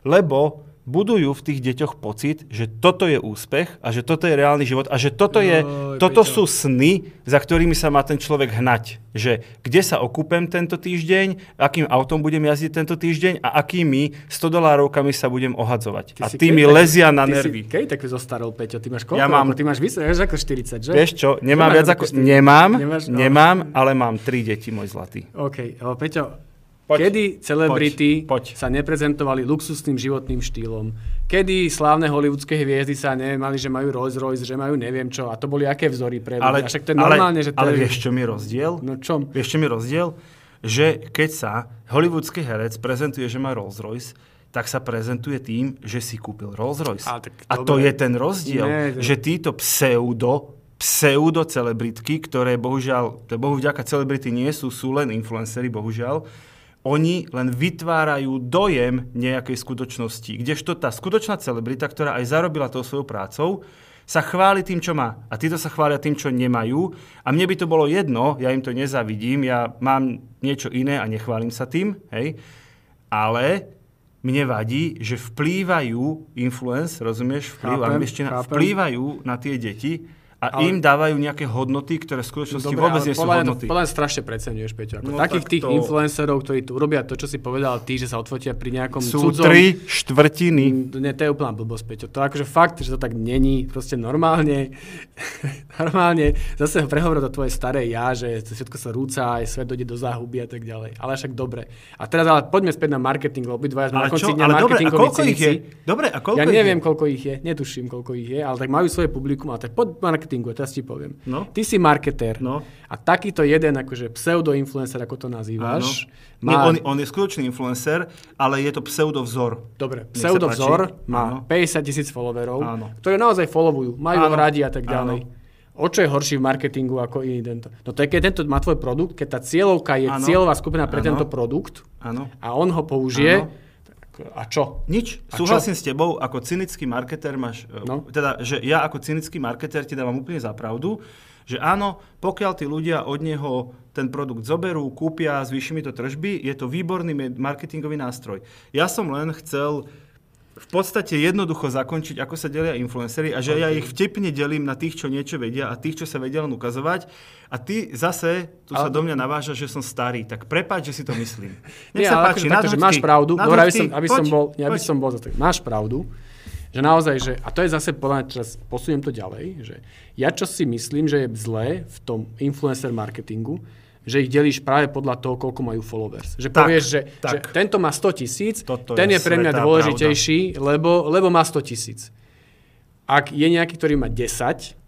lebo 0.09 0.70
budujú 0.83 1.31
v 1.31 1.41
tých 1.41 1.59
deťoch 1.61 1.97
pocit, 1.97 2.49
že 2.49 2.65
toto 2.65 3.05
je 3.05 3.15
úspech 3.15 3.77
a 3.79 3.93
že 3.93 4.01
toto 4.01 4.25
je 4.25 4.33
reálny 4.33 4.65
život 4.65 4.89
a 4.89 4.97
že 4.97 5.13
toto, 5.13 5.37
je, 5.37 5.61
Joj, 5.61 6.01
toto 6.01 6.25
sú 6.25 6.43
sny, 6.43 7.05
za 7.21 7.37
ktorými 7.37 7.73
sa 7.73 7.87
má 7.87 8.01
ten 8.01 8.17
človek 8.17 8.49
hnať. 8.51 8.97
Že 9.11 9.43
kde 9.61 9.81
sa 9.83 9.99
okúpem 9.99 10.47
tento 10.47 10.75
týždeň, 10.75 11.55
akým 11.55 11.85
autom 11.85 12.19
budem 12.19 12.41
jazdiť 12.41 12.71
tento 12.73 12.95
týždeň 12.95 13.43
a 13.43 13.59
akými 13.59 14.15
100 14.25 14.47
dolárovkami 14.49 15.11
sa 15.11 15.27
budem 15.27 15.53
ohadzovať. 15.53 16.15
Ty 16.15 16.21
a 16.23 16.27
keď 16.31 16.49
mi 16.49 16.63
lezia 16.65 17.11
na 17.11 17.27
ty 17.27 17.35
nervy. 17.35 17.61
Si, 17.61 17.69
keď 17.69 17.83
tak 17.91 18.01
zostarol, 18.07 18.49
Peťo? 18.51 18.79
Ty 18.79 18.87
máš 18.89 19.03
koľko? 19.03 19.19
Ja 19.19 19.27
mám- 19.27 19.51
Ty 19.51 19.63
máš 19.63 19.77
vysoké, 19.77 20.07
ako 20.07 20.35
40, 20.35 20.81
že? 20.81 20.91
Vieš 20.91 21.11
čo, 21.13 21.29
nemám 21.43 21.69
Že 21.69 21.75
viac 21.75 21.87
ako... 21.91 22.03
40? 22.07 22.23
Nemám, 22.23 22.69
Nemáš, 22.73 23.03
no. 23.05 23.17
nemám, 23.19 23.57
ale 23.75 23.91
mám 23.93 24.15
tri 24.15 24.41
deti, 24.41 24.71
môj 24.71 24.87
zlatý. 24.87 25.27
OK, 25.35 25.75
Peťo, 25.99 26.50
Poď, 26.87 26.97
kedy 27.07 27.23
celebrity 27.39 28.11
poď, 28.27 28.51
poď. 28.51 28.59
sa 28.59 28.67
neprezentovali 28.67 29.47
luxusným 29.47 29.95
životným 29.95 30.43
štýlom? 30.43 30.91
Kedy 31.31 31.71
slávne 31.71 32.11
hollywoodske 32.11 32.51
hviezdy 32.59 32.91
sa 32.99 33.15
nemali, 33.15 33.55
že 33.55 33.71
majú 33.71 33.95
Rolls 33.95 34.19
Royce, 34.19 34.43
že 34.43 34.59
majú 34.59 34.75
neviem 34.75 35.07
čo? 35.07 35.31
A 35.31 35.39
to 35.39 35.47
boli 35.47 35.63
aké 35.63 35.87
vzory 35.87 36.19
pre 36.19 36.41
ľudí? 36.41 36.43
Ale, 36.43 36.57
a 36.59 36.67
však 36.67 36.83
to 36.83 36.91
je 36.91 36.97
normálne, 36.99 37.39
ale, 37.39 37.47
že 37.47 37.51
to 37.55 37.59
ale 37.63 37.71
je... 37.71 37.77
vieš, 37.87 37.95
čo 38.03 38.09
mi 38.11 38.23
rozdiel? 38.27 38.71
No 38.83 38.99
čom? 38.99 39.31
Vieš, 39.31 39.47
čo 39.55 39.57
mi 39.61 39.67
rozdiel? 39.71 40.07
Že 40.61 41.09
keď 41.15 41.29
sa 41.31 41.51
hollywoodský 41.87 42.43
herec 42.43 42.75
prezentuje, 42.83 43.25
že 43.31 43.39
má 43.39 43.55
Rolls 43.55 43.79
Royce, 43.79 44.11
tak 44.51 44.67
sa 44.67 44.83
prezentuje 44.83 45.39
tým, 45.39 45.79
že 45.79 46.03
si 46.03 46.19
kúpil 46.19 46.51
Rolls 46.51 46.83
Royce. 46.83 47.07
Ale 47.07 47.23
tak 47.23 47.33
A 47.47 47.55
to 47.63 47.79
je 47.79 47.91
ten 47.95 48.13
rozdiel, 48.19 48.67
Nie, 48.67 48.83
to- 48.91 48.99
že 48.99 49.15
títo 49.15 49.55
pseudo, 49.55 50.59
pseudo 50.75 51.47
celebritky, 51.47 52.19
ktoré 52.19 52.59
bohužiaľ, 52.59 53.31
bohu 53.39 53.55
vďaka 53.55 53.87
celebrity 53.87 54.27
nie 54.35 54.51
sú, 54.51 54.67
sú 54.67 54.91
len 54.91 55.07
influencery, 55.15 55.71
bohužiaľ, 55.71 56.27
oni 56.81 57.29
len 57.29 57.53
vytvárajú 57.53 58.41
dojem 58.41 59.13
nejakej 59.13 59.53
skutočnosti. 59.53 60.33
Kdežto 60.41 60.73
tá 60.73 60.89
skutočná 60.89 61.37
celebrita, 61.37 61.85
ktorá 61.85 62.17
aj 62.17 62.25
zarobila 62.25 62.73
tou 62.73 62.81
svojou 62.81 63.05
prácou, 63.05 63.49
sa 64.09 64.25
chváli 64.25 64.65
tým, 64.65 64.81
čo 64.81 64.97
má. 64.97 65.23
A 65.29 65.37
títo 65.37 65.55
sa 65.61 65.69
chvália 65.69 66.01
tým, 66.01 66.17
čo 66.17 66.33
nemajú. 66.33 66.91
A 67.21 67.29
mne 67.29 67.45
by 67.47 67.55
to 67.55 67.69
bolo 67.69 67.85
jedno, 67.85 68.35
ja 68.41 68.49
im 68.51 68.59
to 68.65 68.73
nezavidím, 68.73 69.45
ja 69.45 69.71
mám 69.79 70.19
niečo 70.41 70.73
iné 70.73 70.97
a 70.97 71.05
nechválim 71.05 71.53
sa 71.53 71.69
tým, 71.69 71.95
hej. 72.11 72.35
Ale 73.13 73.71
mne 74.25 74.43
vadí, 74.49 74.97
že 74.99 75.21
vplývajú, 75.21 76.33
influence, 76.37 76.97
rozumieš, 77.01 77.57
vplyv, 77.57 77.77
Chápem, 77.77 77.89
angličtina, 77.93 78.29
chápem. 78.29 78.49
vplývajú 78.51 79.05
na 79.25 79.35
tie 79.37 79.55
deti 79.57 80.05
a 80.41 80.47
Ale- 80.51 80.67
im 80.67 80.77
dávajú 80.77 81.15
nejaké 81.15 81.45
hodnoty, 81.45 81.95
ktoré 81.99 82.19
v 82.19 82.29
skutočnosti 82.33 82.65
Dobre, 82.67 82.81
vôbec 82.81 83.01
nie 83.03 83.13
sú 83.13 83.21
podľa 83.21 83.37
hodnoty. 83.39 83.65
podľa 83.65 83.85
strašne 83.85 84.21
preceňuješ, 84.21 84.73
Peťo. 84.73 84.95
Ako 84.97 85.05
No 85.07 85.21
takých 85.21 85.45
tak 85.45 85.51
tých 85.51 85.61
to- 85.61 85.69
influencerov, 85.71 86.37
ktorí 86.39 86.59
tu 86.61 86.71
urobia 86.73 87.01
to, 87.01 87.13
čo 87.13 87.25
si 87.25 87.37
povedal 87.37 87.77
ty, 87.79 87.95
že 87.95 88.05
sa 88.05 88.17
odfotia 88.17 88.51
pri 88.51 88.73
nejakom 88.73 88.99
Sú 88.99 89.21
cudzom... 89.23 89.45
tri 89.45 89.77
štvrtiny. 89.77 90.65
Mm, 90.89 90.97
Nie, 90.97 91.13
to 91.13 91.21
je 91.21 91.31
úplná 91.31 91.53
blbosť, 91.53 91.85
Peťo. 91.85 92.07
To 92.07 92.19
akože 92.19 92.41
fakt, 92.43 92.81
že 92.81 92.89
to 92.89 92.97
tak 92.97 93.13
není. 93.13 93.63
Proste 93.63 93.93
normálne, 93.95 94.73
normálne 95.77 96.33
zase 96.55 96.83
prehovoril 96.83 97.21
to 97.21 97.31
tvoje 97.31 97.49
staré 97.49 97.85
ja, 97.85 98.09
že 98.11 98.41
všetko 98.41 98.77
sa 98.77 98.89
rúca, 98.89 99.21
aj 99.37 99.45
svet 99.47 99.67
dojde 99.67 99.85
do 99.85 99.93
záhuby 99.93 100.41
a 100.41 100.47
tak 100.47 100.63
ďalej. 100.63 100.97
Ale 100.97 101.11
však 101.15 101.31
dobre. 101.33 101.69
A 101.95 102.05
teraz 102.05 102.25
ale 102.25 102.45
poďme 102.45 102.71
späť 102.71 102.89
na 102.89 102.99
marketing, 102.99 103.45
lebo 103.45 103.57
obidvaja 103.57 103.93
sme 103.93 103.99
na 103.99 104.09
konci 104.09 104.31
dňa 104.31 104.45
dobre, 104.57 104.79
a 104.79 104.89
koľko 104.89 105.21
ich 105.23 105.37
je? 105.39 105.51
Dobre, 105.83 106.07
a 106.07 106.17
koľko 106.17 106.39
Ja 106.39 106.45
neviem, 106.47 106.77
je? 106.77 106.83
koľko 106.83 107.03
ich 107.07 107.21
je, 107.21 107.35
netuším, 107.39 107.85
koľko 107.87 108.11
ich 108.15 108.29
je, 108.31 108.41
ale 108.41 108.57
tak 108.57 108.67
majú 108.67 108.87
svoje 108.87 109.07
publikum, 109.07 109.53
ale 109.53 109.61
tak 109.61 109.73
pod 109.73 110.01
marketingu, 110.33 110.55
teraz 110.55 110.71
ti 110.71 110.81
poviem. 110.81 111.19
No. 111.25 111.43
Ty 111.45 111.61
si 111.61 111.75
marketér 111.77 112.39
No. 112.39 112.63
a 112.87 112.95
takýto 112.95 113.43
jeden 113.43 113.75
akože 113.75 114.07
pseudo-influencer, 114.09 114.95
ako 114.97 115.15
to 115.17 115.27
nazývaš, 115.27 116.07
Áno. 116.07 116.19
Nie, 116.41 116.55
on, 116.57 116.75
on 116.83 116.97
je 116.97 117.05
skutočný 117.05 117.43
influencer, 117.45 118.07
ale 118.35 118.63
je 118.63 118.71
to 118.71 118.81
pseudovzor. 118.81 119.61
Dobre, 119.77 120.07
Nech 120.07 120.15
sa 120.15 120.31
pseudovzor 120.31 120.79
páči. 120.89 121.05
má 121.05 121.23
Áno. 121.29 121.45
50 121.45 121.83
tisíc 121.83 122.07
followerov, 122.09 122.59
Áno. 122.59 122.87
ktoré 122.97 123.15
naozaj 123.15 123.45
followujú, 123.45 123.93
majú 123.95 124.25
Áno. 124.25 124.35
radi 124.35 124.63
a 124.63 124.71
tak 124.71 124.87
ďalej. 124.87 125.19
Áno. 125.21 125.39
O 125.73 125.87
čo 125.87 126.03
je 126.03 126.09
horší 126.09 126.35
v 126.35 126.43
marketingu 126.43 126.99
ako 126.99 127.23
iný 127.23 127.41
tento? 127.41 127.67
No 127.81 127.91
to 127.91 128.03
je, 128.03 128.07
keď 128.07 128.21
tento 128.27 128.41
má 128.43 128.59
tvoj 128.59 128.75
produkt, 128.75 129.15
keď 129.15 129.27
tá 129.29 129.39
cieľovka 129.39 129.95
je 129.97 130.07
Áno. 130.07 130.21
cieľová 130.21 130.53
skupina 130.53 130.83
pre 130.85 130.99
Áno. 130.99 131.07
tento 131.13 131.25
produkt 131.25 131.83
Áno. 131.99 132.27
a 132.37 132.53
on 132.53 132.69
ho 132.69 132.83
použije, 132.83 133.45
Áno. 133.45 133.49
A 134.35 134.43
čo? 134.47 134.83
Nič. 134.91 135.23
A 135.31 135.39
Súhlasím 135.39 135.75
s 135.75 135.81
tebou, 135.85 136.19
ako 136.19 136.43
cynický 136.43 136.83
marketér 136.83 137.39
máš, 137.39 137.65
No. 137.71 137.83
no. 137.87 137.95
teda, 138.11 138.43
že 138.43 138.59
ja 138.59 138.83
ako 138.83 138.99
cynický 138.99 139.39
marketér 139.39 139.87
ti 139.87 139.95
dávam 139.95 140.19
úplne 140.19 140.39
za 140.39 140.51
pravdu, 140.51 140.99
že 141.47 141.57
áno, 141.57 141.99
pokiaľ 142.21 142.51
tí 142.53 142.65
ľudia 142.69 143.03
od 143.07 143.19
neho 143.23 143.73
ten 143.91 144.07
produkt 144.07 144.47
zoberú, 144.47 144.87
kúpia, 144.93 145.43
zvýši 145.43 145.71
mi 145.75 145.81
to 145.83 145.91
tržby, 145.91 146.39
je 146.39 146.53
to 146.55 146.69
výborný 146.69 147.11
marketingový 147.35 147.97
nástroj. 147.99 148.39
Ja 148.71 148.87
som 148.87 149.11
len 149.11 149.31
chcel 149.35 149.87
v 150.61 150.67
podstate 150.69 151.17
jednoducho 151.17 151.73
zakončiť, 151.73 152.21
ako 152.21 152.35
sa 152.37 152.45
delia 152.45 152.77
influencery 152.77 153.33
a 153.33 153.41
že 153.41 153.57
ja 153.57 153.73
ich 153.73 153.89
vtipne 153.89 154.29
delím 154.29 154.61
na 154.61 154.77
tých, 154.77 154.93
čo 154.93 155.09
niečo 155.09 155.41
vedia 155.41 155.73
a 155.73 155.75
tých, 155.75 156.01
čo 156.01 156.05
sa 156.05 156.21
vedia 156.21 156.45
len 156.45 156.53
ukazovať. 156.53 157.09
A 157.49 157.57
ty 157.57 157.89
zase, 157.97 158.45
tu 158.69 158.77
sa 158.77 158.87
Ale- 158.87 158.93
do 158.93 159.01
mňa 159.01 159.17
naváža, 159.17 159.57
že 159.57 159.65
som 159.65 159.81
starý, 159.81 160.23
tak 160.23 160.45
prepáč, 160.45 160.93
že 160.93 161.01
si 161.01 161.03
to 161.03 161.17
myslím. 161.17 161.57
Nech 161.97 162.05
Nie, 162.05 162.13
sa 162.13 162.21
ale 162.21 162.37
páči, 162.37 162.47
akože 162.47 162.77
máš 162.77 163.01
pravdu. 163.01 163.33
Dobre, 163.35 163.59
aby 163.65 163.73
som, 163.73 163.87
aby 163.89 164.07
poď, 164.07 164.17
som 164.21 164.25
bol, 164.29 164.45
ja 164.55 164.67
by 164.69 164.79
som 164.79 164.95
bol 165.01 165.09
za 165.09 165.19
to. 165.19 165.33
Máš 165.35 165.57
pravdu, 165.65 166.05
Že 166.71 166.81
naozaj, 166.87 167.15
že, 167.19 167.33
a 167.43 167.51
to 167.51 167.67
je 167.67 167.69
zase 167.75 167.91
podľa 167.91 168.15
mňa, 168.23 168.25
teraz 168.31 168.55
posuniem 168.71 169.03
to 169.03 169.11
ďalej, 169.11 169.45
že 169.59 169.75
ja 170.15 170.31
čo 170.31 170.47
si 170.47 170.63
myslím, 170.63 171.03
že 171.03 171.27
je 171.27 171.35
zlé 171.35 171.83
v 171.83 171.97
tom 172.07 172.19
influencer 172.39 172.95
marketingu, 172.95 173.59
že 174.11 174.27
ich 174.27 174.29
delíš 174.29 174.59
práve 174.59 174.91
podľa 174.91 175.15
toho, 175.23 175.39
koľko 175.39 175.61
majú 175.63 175.79
followers. 175.79 176.35
Že 176.35 176.51
Tak, 176.51 176.67
povieš, 176.67 176.83
že, 176.83 176.99
tak. 177.23 177.31
že 177.31 177.37
tento 177.55 177.79
má 177.79 177.95
100 177.95 178.19
tisíc, 178.19 178.55
ten 178.67 179.07
je 179.07 179.15
je 179.15 179.23
pre 179.23 179.39
mňa 179.39 179.51
dôležitejší, 179.63 180.59
lebo, 180.59 181.07
lebo 181.07 181.31
má 181.31 181.47
100 181.47 181.63
tisíc. 181.63 182.11
Ak 183.07 183.31
je 183.31 183.47
nejaký, 183.47 183.79
ktorý 183.79 183.95
má 183.95 184.11
10, 184.11 184.80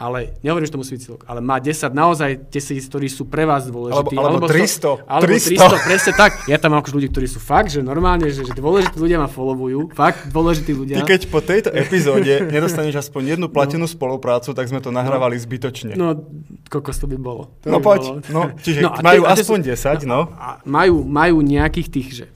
ale 0.00 0.32
nehovorím, 0.40 0.64
že 0.64 0.72
to 0.72 0.80
musí 0.80 0.92
byť 0.92 1.02
celok, 1.02 1.22
ale 1.22 1.38
má 1.38 1.60
10 1.60 1.92
naozaj 1.92 2.30
tisíc, 2.48 2.88
ktorí 2.88 3.06
sú 3.06 3.24
pre 3.24 3.44
vás 3.44 3.68
dôležití. 3.68 4.16
Alebo- 4.16 4.40
alebo 4.40 4.48
300, 4.48 4.96
100, 4.96 5.04
alebo 5.04 5.24
300. 5.28 5.60
300, 5.60 5.84
presne 5.84 6.12
tak. 6.14 6.32
Ja 6.46 6.56
tam 6.56 6.72
mám 6.72 6.80
akože 6.80 6.96
ľudí, 6.96 7.08
ktorí 7.10 7.26
sú 7.26 7.36
fakt, 7.36 7.68
že 7.68 7.80
normálne, 7.80 8.24
že, 8.26 8.40
že 8.40 8.50
dôležití 8.50 8.96
ľudia 8.96 9.18
ma 9.18 9.28
followujú, 9.28 9.92
fakt 9.92 10.26
dôležití 10.26 10.72
ľudia. 10.72 10.96
Ty 10.96 11.06
keď 11.06 11.20
po 11.28 11.38
tejto 11.38 11.68
epizóde 11.76 12.24
nedostaneš 12.42 12.96
aspoň 12.98 13.36
jednu 13.36 13.46
platenú 13.46 13.84
spoluprácu, 13.84 14.50
tak 14.50 14.64
sme 14.64 14.78
to 14.78 14.88
nahrávali 14.88 15.36
zbytočne. 15.36 15.92
No, 15.92 16.16
kokos 16.66 16.96
to 16.96 17.04
by 17.04 17.14
bolo. 17.14 17.52
To 17.60 17.68
No 17.68 17.76
by 17.76 17.84
poď, 17.84 18.00
bolo. 18.00 18.16
no, 18.30 18.42
čiže 18.56 18.80
a 18.82 19.04
majú 19.04 19.22
tie- 19.22 19.32
aspoň 19.36 19.58
10, 19.68 20.08
no. 20.08 20.32
A 20.32 20.64
majú, 20.64 21.04
majú 21.04 21.36
nejakých 21.40 21.88
tých, 21.90 22.08
že 22.14 22.26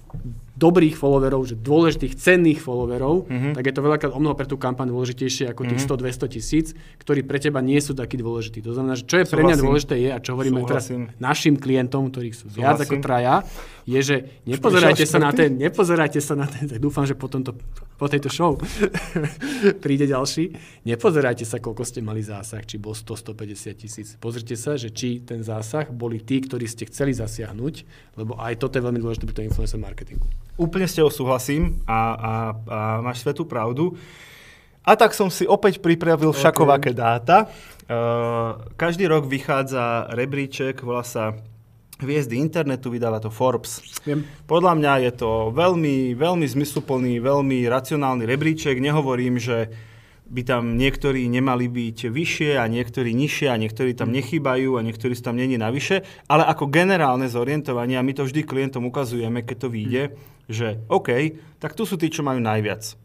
dobrých 0.64 0.94
followerov, 0.94 1.44
že 1.44 1.54
dôležitých, 1.54 2.14
cenných 2.14 2.58
followerov, 2.58 3.26
Mhm. 3.26 3.52
tak 3.52 3.64
je 3.64 3.72
to 3.72 3.80
veľakrát 3.80 4.10
o 4.10 4.18
mnoho 4.18 4.32
pre 4.32 4.44
tú 4.44 4.56
kampaň 4.56 4.88
dôležitejšie 4.88 5.44
ako 5.46 5.62
tých 5.66 5.80
100-200 5.80 6.00
tisíc, 6.30 6.66
ktorí 6.96 7.20
pre 7.20 7.36
teba 7.36 7.60
nie 7.60 7.76
sú 7.76 7.92
takí 7.92 8.16
dôležití. 8.16 8.58
To 8.60 8.72
znamená, 8.72 8.94
že 8.94 9.04
čo 9.04 9.16
je 9.16 9.26
pre 9.26 9.38
mňa 9.38 9.52
Súhlasím. 9.52 9.66
dôležité 9.66 9.94
je, 9.98 10.08
a 10.08 10.18
čo 10.18 10.30
hovoríme 10.32 10.60
teraz 10.62 10.88
Súhlasím. 10.88 11.12
našim 11.18 11.54
klientom, 11.54 12.08
ktorých 12.08 12.32
sú 12.34 12.46
viac 12.48 12.78
ako 12.78 12.96
Súhlasím. 12.96 13.02
traja, 13.02 13.34
je, 13.84 14.00
že 14.00 14.16
nepozerajte 14.44 15.04
sa 15.04 15.18
na 15.18 15.30
ten, 15.30 15.50
nepozerajte 15.54 16.16
sa 16.18 16.32
na 16.32 16.46
ten, 16.46 16.64
tak 16.64 16.78
dúfam, 16.78 17.02
že 17.02 17.12
po, 17.12 17.28
tomto, 17.28 17.52
po 17.94 18.06
tejto 18.06 18.28
show 18.28 18.56
príde 19.78 20.06
ďalší. 20.06 20.56
Nepozerajte 20.84 21.42
sa, 21.42 21.58
koľko 21.58 21.82
ste 21.82 22.00
mali 22.00 22.20
zásah, 22.20 22.62
či 22.62 22.76
bol 22.76 22.92
100-150 22.92 23.44
tisíc. 23.76 24.08
Pozrite 24.16 24.54
sa, 24.54 24.74
že 24.74 24.88
či 24.88 25.20
ten 25.20 25.40
zásah 25.40 25.84
boli 25.86 26.18
tí, 26.18 26.38
ktorí 26.38 26.64
ste 26.64 26.84
chceli 26.86 27.12
zasiahnuť, 27.12 27.74
lebo 28.16 28.36
aj 28.36 28.56
toto 28.56 28.74
je 28.74 28.82
veľmi 28.82 28.98
dôležité 28.98 29.24
pri 29.24 29.34
tom 29.34 29.46
influencer 29.46 29.78
marketingu. 29.78 30.26
Úplne 30.54 30.86
s 30.86 30.94
tebou 30.94 31.10
súhlasím 31.10 31.82
a, 31.82 31.98
a, 31.98 32.00
a 32.14 32.78
máš 33.02 33.26
svetú 33.26 33.42
pravdu. 33.42 33.98
A 34.84 34.94
tak 34.94 35.16
som 35.16 35.32
si 35.32 35.48
opäť 35.48 35.80
pripravil 35.80 36.30
všakovaké 36.30 36.92
dáta. 36.92 37.48
Uh, 37.84 38.60
každý 38.76 39.08
rok 39.08 39.24
vychádza 39.26 40.12
rebríček, 40.12 40.84
volá 40.84 41.02
sa 41.02 41.34
Hviezdy 41.94 42.42
internetu, 42.42 42.90
vydáva 42.90 43.22
to 43.22 43.30
Forbes. 43.30 43.78
Viem. 44.02 44.26
Podľa 44.50 44.74
mňa 44.74 44.92
je 45.08 45.12
to 45.14 45.54
veľmi, 45.54 46.18
veľmi 46.18 46.42
zmysluplný, 46.42 47.22
veľmi 47.22 47.70
racionálny 47.70 48.26
rebríček. 48.26 48.82
Nehovorím, 48.82 49.38
že 49.38 49.70
by 50.26 50.42
tam 50.42 50.74
niektorí 50.74 51.30
nemali 51.30 51.70
byť 51.70 52.10
vyššie 52.10 52.58
a 52.58 52.64
niektorí 52.66 53.14
nižšie 53.14 53.46
a 53.46 53.60
niektorí 53.60 53.94
tam 53.94 54.10
nechýbajú 54.10 54.74
a 54.74 54.82
niektorí 54.82 55.14
tam 55.20 55.38
není 55.38 55.54
navyše, 55.54 56.02
ale 56.26 56.42
ako 56.48 56.66
generálne 56.72 57.28
zorientovanie, 57.30 57.94
a 57.94 58.02
my 58.02 58.12
to 58.16 58.26
vždy 58.26 58.42
klientom 58.42 58.88
ukazujeme, 58.88 59.44
keď 59.46 59.56
to 59.62 59.68
vyjde, 59.70 60.02
že 60.50 60.82
OK, 60.88 61.38
tak 61.62 61.76
tu 61.76 61.88
sú 61.88 61.96
tí, 61.96 62.12
čo 62.12 62.26
majú 62.26 62.40
najviac. 62.40 62.96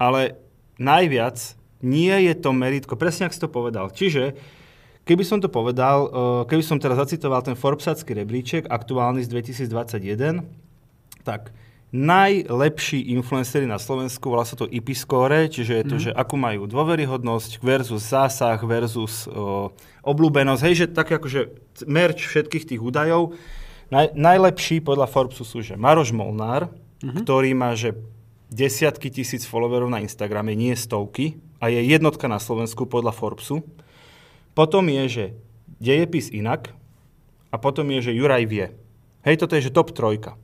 Ale 0.00 0.38
najviac 0.80 1.36
nie 1.80 2.12
je 2.28 2.34
to 2.36 2.50
meritko, 2.52 2.94
presne 2.96 3.28
ak 3.28 3.34
si 3.34 3.40
to 3.42 3.48
povedal. 3.48 3.88
Čiže 3.90 4.36
Keby 5.10 5.24
som 5.26 5.42
to 5.42 5.48
povedal, 5.50 6.06
eh, 6.06 6.12
keby 6.46 6.62
som 6.62 6.78
teraz 6.78 7.00
zacitoval 7.00 7.42
ten 7.42 7.56
Forbesacký 7.58 8.14
rebríček, 8.14 8.70
aktuálny 8.70 9.24
z 9.26 9.28
2021, 9.32 10.44
tak 11.26 11.50
najlepší 11.90 13.10
influencery 13.18 13.66
na 13.66 13.74
Slovensku, 13.74 14.30
volá 14.30 14.46
sa 14.46 14.54
to 14.54 14.70
IP 14.70 14.94
score, 14.94 15.50
čiže 15.50 15.82
je 15.82 15.84
to, 15.90 15.96
mm. 15.98 16.02
že 16.06 16.10
akú 16.14 16.38
majú 16.38 16.70
dôveryhodnosť 16.70 17.58
versus 17.58 18.06
zásah 18.06 18.54
versus 18.62 19.26
o, 19.26 19.74
obľúbenosť, 20.06 20.62
hej, 20.70 20.74
že 20.78 20.94
tak 20.94 21.10
akože 21.10 21.50
merč 21.90 22.30
všetkých 22.30 22.70
tých 22.70 22.78
údajov. 22.78 23.34
Naj, 23.90 24.14
najlepší 24.14 24.86
podľa 24.86 25.10
Forbesu 25.10 25.42
sú, 25.42 25.66
že 25.66 25.74
Maroš 25.74 26.14
Molnár, 26.14 26.70
mm-hmm. 27.02 27.26
ktorý 27.26 27.50
má, 27.58 27.74
že 27.74 27.98
desiatky 28.46 29.10
tisíc 29.10 29.42
followerov 29.42 29.90
na 29.90 29.98
Instagrame, 29.98 30.54
nie 30.54 30.78
stovky, 30.78 31.42
a 31.58 31.68
je 31.68 31.82
jednotka 31.82 32.30
na 32.30 32.38
Slovensku 32.38 32.86
podľa 32.86 33.10
Forbesu. 33.10 33.66
Potom 34.54 34.86
je, 34.86 35.04
že 35.10 35.24
dejepis 35.82 36.30
inak 36.30 36.70
a 37.50 37.58
potom 37.58 37.90
je, 37.90 38.10
že 38.10 38.16
Juraj 38.16 38.46
vie. 38.46 38.66
Hej, 39.26 39.42
toto 39.42 39.58
je, 39.58 39.68
že 39.68 39.74
top 39.74 39.90
trojka. 39.92 40.38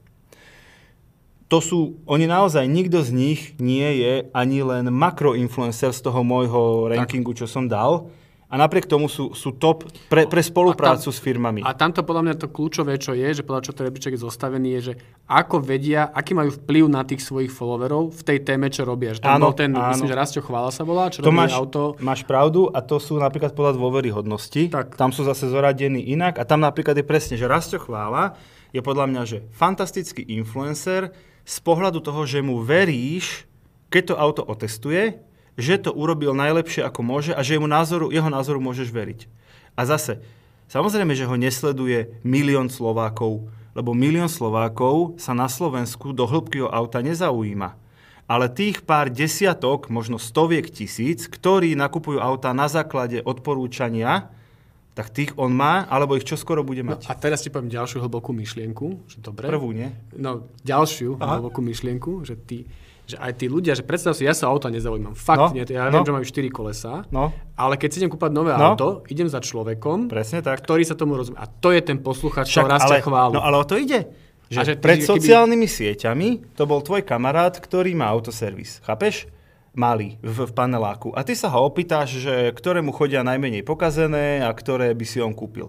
To 1.47 1.62
sú, 1.62 2.03
oni 2.11 2.27
naozaj, 2.27 2.66
nikto 2.66 3.07
z 3.07 3.14
nich 3.14 3.40
nie 3.62 3.87
je 4.03 4.27
ani 4.35 4.66
len 4.66 4.90
makroinfluencer 4.90 5.94
z 5.94 6.03
toho 6.03 6.27
môjho 6.27 6.90
rankingu, 6.90 7.31
čo 7.38 7.47
som 7.47 7.70
dal. 7.70 8.11
A 8.46 8.54
napriek 8.54 8.87
tomu 8.87 9.11
sú, 9.11 9.35
sú 9.35 9.50
top 9.52 9.82
pre, 10.06 10.22
pre 10.24 10.38
spoluprácu 10.38 11.02
A 11.02 11.11
tam- 11.11 11.14
s 11.14 11.18
firmami. 11.18 11.61
A 11.61 11.74
tamto 11.74 12.06
podľa 12.06 12.22
mňa 12.22 12.35
to 12.37 12.46
kľúčové, 12.46 12.94
čo 12.94 13.11
je, 13.11 13.26
že 13.32 13.42
podľa 13.42 13.59
čo 13.61 13.74
ten 13.74 13.82
rebríček 13.85 14.14
je 14.14 14.22
zostavený, 14.22 14.78
je, 14.78 14.80
že 14.80 14.92
ako 15.26 15.59
vedia, 15.59 16.06
aký 16.06 16.30
majú 16.32 16.54
vplyv 16.54 16.87
na 16.87 17.02
tých 17.02 17.20
svojich 17.20 17.50
followerov 17.50 18.14
v 18.14 18.22
tej 18.22 18.38
téme, 18.40 18.70
čo 18.70 18.87
robia. 18.87 19.11
Že 19.11 19.20
tam 19.20 19.35
Áno, 19.35 19.50
bol 19.50 19.59
ten, 19.59 19.74
áno. 19.74 19.90
myslím, 19.90 20.06
že 20.06 20.14
Rastio 20.14 20.42
Chvála 20.46 20.70
sa 20.70 20.87
volá, 20.87 21.11
čo 21.11 21.20
To 21.20 21.28
robí 21.28 21.42
máš, 21.42 21.59
auto. 21.59 21.98
máš 21.98 22.22
pravdu 22.22 22.70
a 22.70 22.78
to 22.78 22.96
sú 22.96 23.18
napríklad 23.18 23.50
podľa 23.50 23.74
dôveryhodnosti. 23.74 24.70
Tak. 24.70 24.94
Tam 24.94 25.11
sú 25.11 25.26
zase 25.26 25.50
zoradení 25.50 26.06
inak 26.06 26.38
a 26.38 26.46
tam 26.46 26.62
napríklad 26.62 26.94
je 26.94 27.02
presne, 27.02 27.35
že 27.35 27.44
Rasto 27.44 27.76
Chvála 27.76 28.38
je 28.70 28.78
podľa 28.78 29.11
mňa, 29.11 29.22
že 29.24 29.38
fantastický 29.50 30.22
influencer 30.22 31.11
z 31.42 31.56
pohľadu 31.61 31.98
toho, 31.98 32.22
že 32.22 32.38
mu 32.38 32.62
veríš, 32.62 33.42
keď 33.88 34.02
to 34.06 34.14
auto 34.14 34.42
otestuje, 34.44 35.18
že 35.57 35.81
to 35.81 35.90
urobil 35.92 36.37
najlepšie 36.37 36.85
ako 36.85 37.01
môže 37.03 37.33
a 37.33 37.40
že 37.40 37.57
mu 37.57 37.66
názoru, 37.66 38.12
jeho 38.12 38.29
názoru 38.29 38.61
môžeš 38.61 38.92
veriť. 38.92 39.21
A 39.77 39.88
zase, 39.88 40.21
samozrejme, 40.69 41.12
že 41.16 41.29
ho 41.29 41.37
nesleduje 41.37 42.12
milión 42.23 42.69
Slovákov, 42.69 43.49
lebo 43.77 43.92
milión 43.92 44.29
Slovákov 44.29 45.16
sa 45.21 45.37
na 45.37 45.49
Slovensku 45.49 46.12
do 46.12 46.25
hĺbky 46.25 46.64
o 46.64 46.69
auta 46.73 47.01
nezaujíma 47.01 47.87
ale 48.27 48.51
tých 48.51 48.83
pár 48.83 49.07
desiatok, 49.07 49.87
možno 49.87 50.19
stoviek 50.19 50.66
tisíc, 50.66 51.31
ktorí 51.31 51.79
nakupujú 51.79 52.19
auta 52.19 52.51
na 52.51 52.66
základe 52.66 53.23
odporúčania, 53.23 54.35
tak 54.99 55.14
tých 55.14 55.31
on 55.38 55.55
má, 55.55 55.87
alebo 55.87 56.19
ich 56.19 56.27
čoskoro 56.27 56.66
bude 56.66 56.83
No, 56.83 56.99
mať. 56.99 57.07
a 57.07 57.14
teraz 57.14 57.47
ti 57.47 57.55
poviem 57.55 57.71
ďalšiu 57.71 58.03
hlbokú 58.03 58.35
myšlienku. 58.35 59.07
Že 59.07 59.19
dobre. 59.23 59.47
Prvú, 59.47 59.71
nie? 59.71 59.95
No, 60.19 60.42
ďalšiu 60.66 61.23
Aha. 61.23 61.38
hlbokú 61.38 61.62
myšlienku, 61.62 62.27
že, 62.27 62.35
ty, 62.35 62.66
že 63.07 63.16
aj 63.16 63.33
tí 63.35 63.47
ľudia, 63.47 63.73
že 63.73 63.81
predstav 63.81 64.12
si, 64.12 64.23
ja 64.23 64.33
sa 64.33 64.47
o 64.47 64.53
auta 64.53 64.66
nezaujímam. 64.66 65.14
Fakt, 65.14 65.38
No, 65.40 65.47
nie, 65.53 65.62
ja 65.64 65.87
no. 65.87 65.95
viem, 65.95 66.05
že 66.05 66.12
majú 66.12 66.27
4 66.27 66.51
kolesa, 66.51 67.07
No, 67.09 67.31
ale 67.55 67.75
keď 67.75 67.88
si 67.88 67.97
idem 67.99 68.11
kúpať 68.11 68.31
nové 68.31 68.51
No. 68.51 68.75
auto, 68.75 68.87
idem 69.07 69.25
za 69.25 69.38
človekom, 69.38 70.07
presne 70.07 70.40
tak. 70.40 70.59
ktorý 70.59 70.83
sa 70.83 70.92
tomu 70.92 71.14
rozumie. 71.14 71.37
A 71.37 71.47
to 71.47 71.71
je 71.71 71.81
ten 71.81 71.97
posluchač, 71.97 72.47
čo 72.49 72.62
rastia 72.62 72.99
chválu. 72.99 73.33
no 73.33 73.40
ale 73.40 73.57
o 73.57 73.64
to 73.64 73.75
ide. 73.75 74.11
Že, 74.47 74.59
A 74.59 74.62
že 74.64 74.73
ty- 74.73 74.81
pred 74.81 74.99
keby- 75.01 75.07
sociálnymi 75.09 75.66
sieťami 75.66 76.29
to 76.53 76.62
bol 76.64 76.79
tvoj 76.79 77.03
kamarát, 77.03 77.51
ktorý 77.53 77.95
má 77.95 78.07
autoservis. 78.07 78.79
Chápeš? 78.81 79.27
Malý, 79.73 80.16
v, 80.19 80.42
v 80.42 80.53
paneláku. 80.53 81.11
A 81.11 81.21
ty 81.21 81.33
sa 81.33 81.47
ho 81.49 81.62
opýtaš, 81.62 82.16
že 82.19 82.51
ktorému 82.51 82.90
chodia 82.90 83.21
najmenej 83.21 83.61
pokazené 83.61 84.40
a 84.40 84.49
ktoré 84.49 84.90
by 84.90 85.05
si 85.05 85.19
on 85.19 85.31
kúpil. 85.31 85.69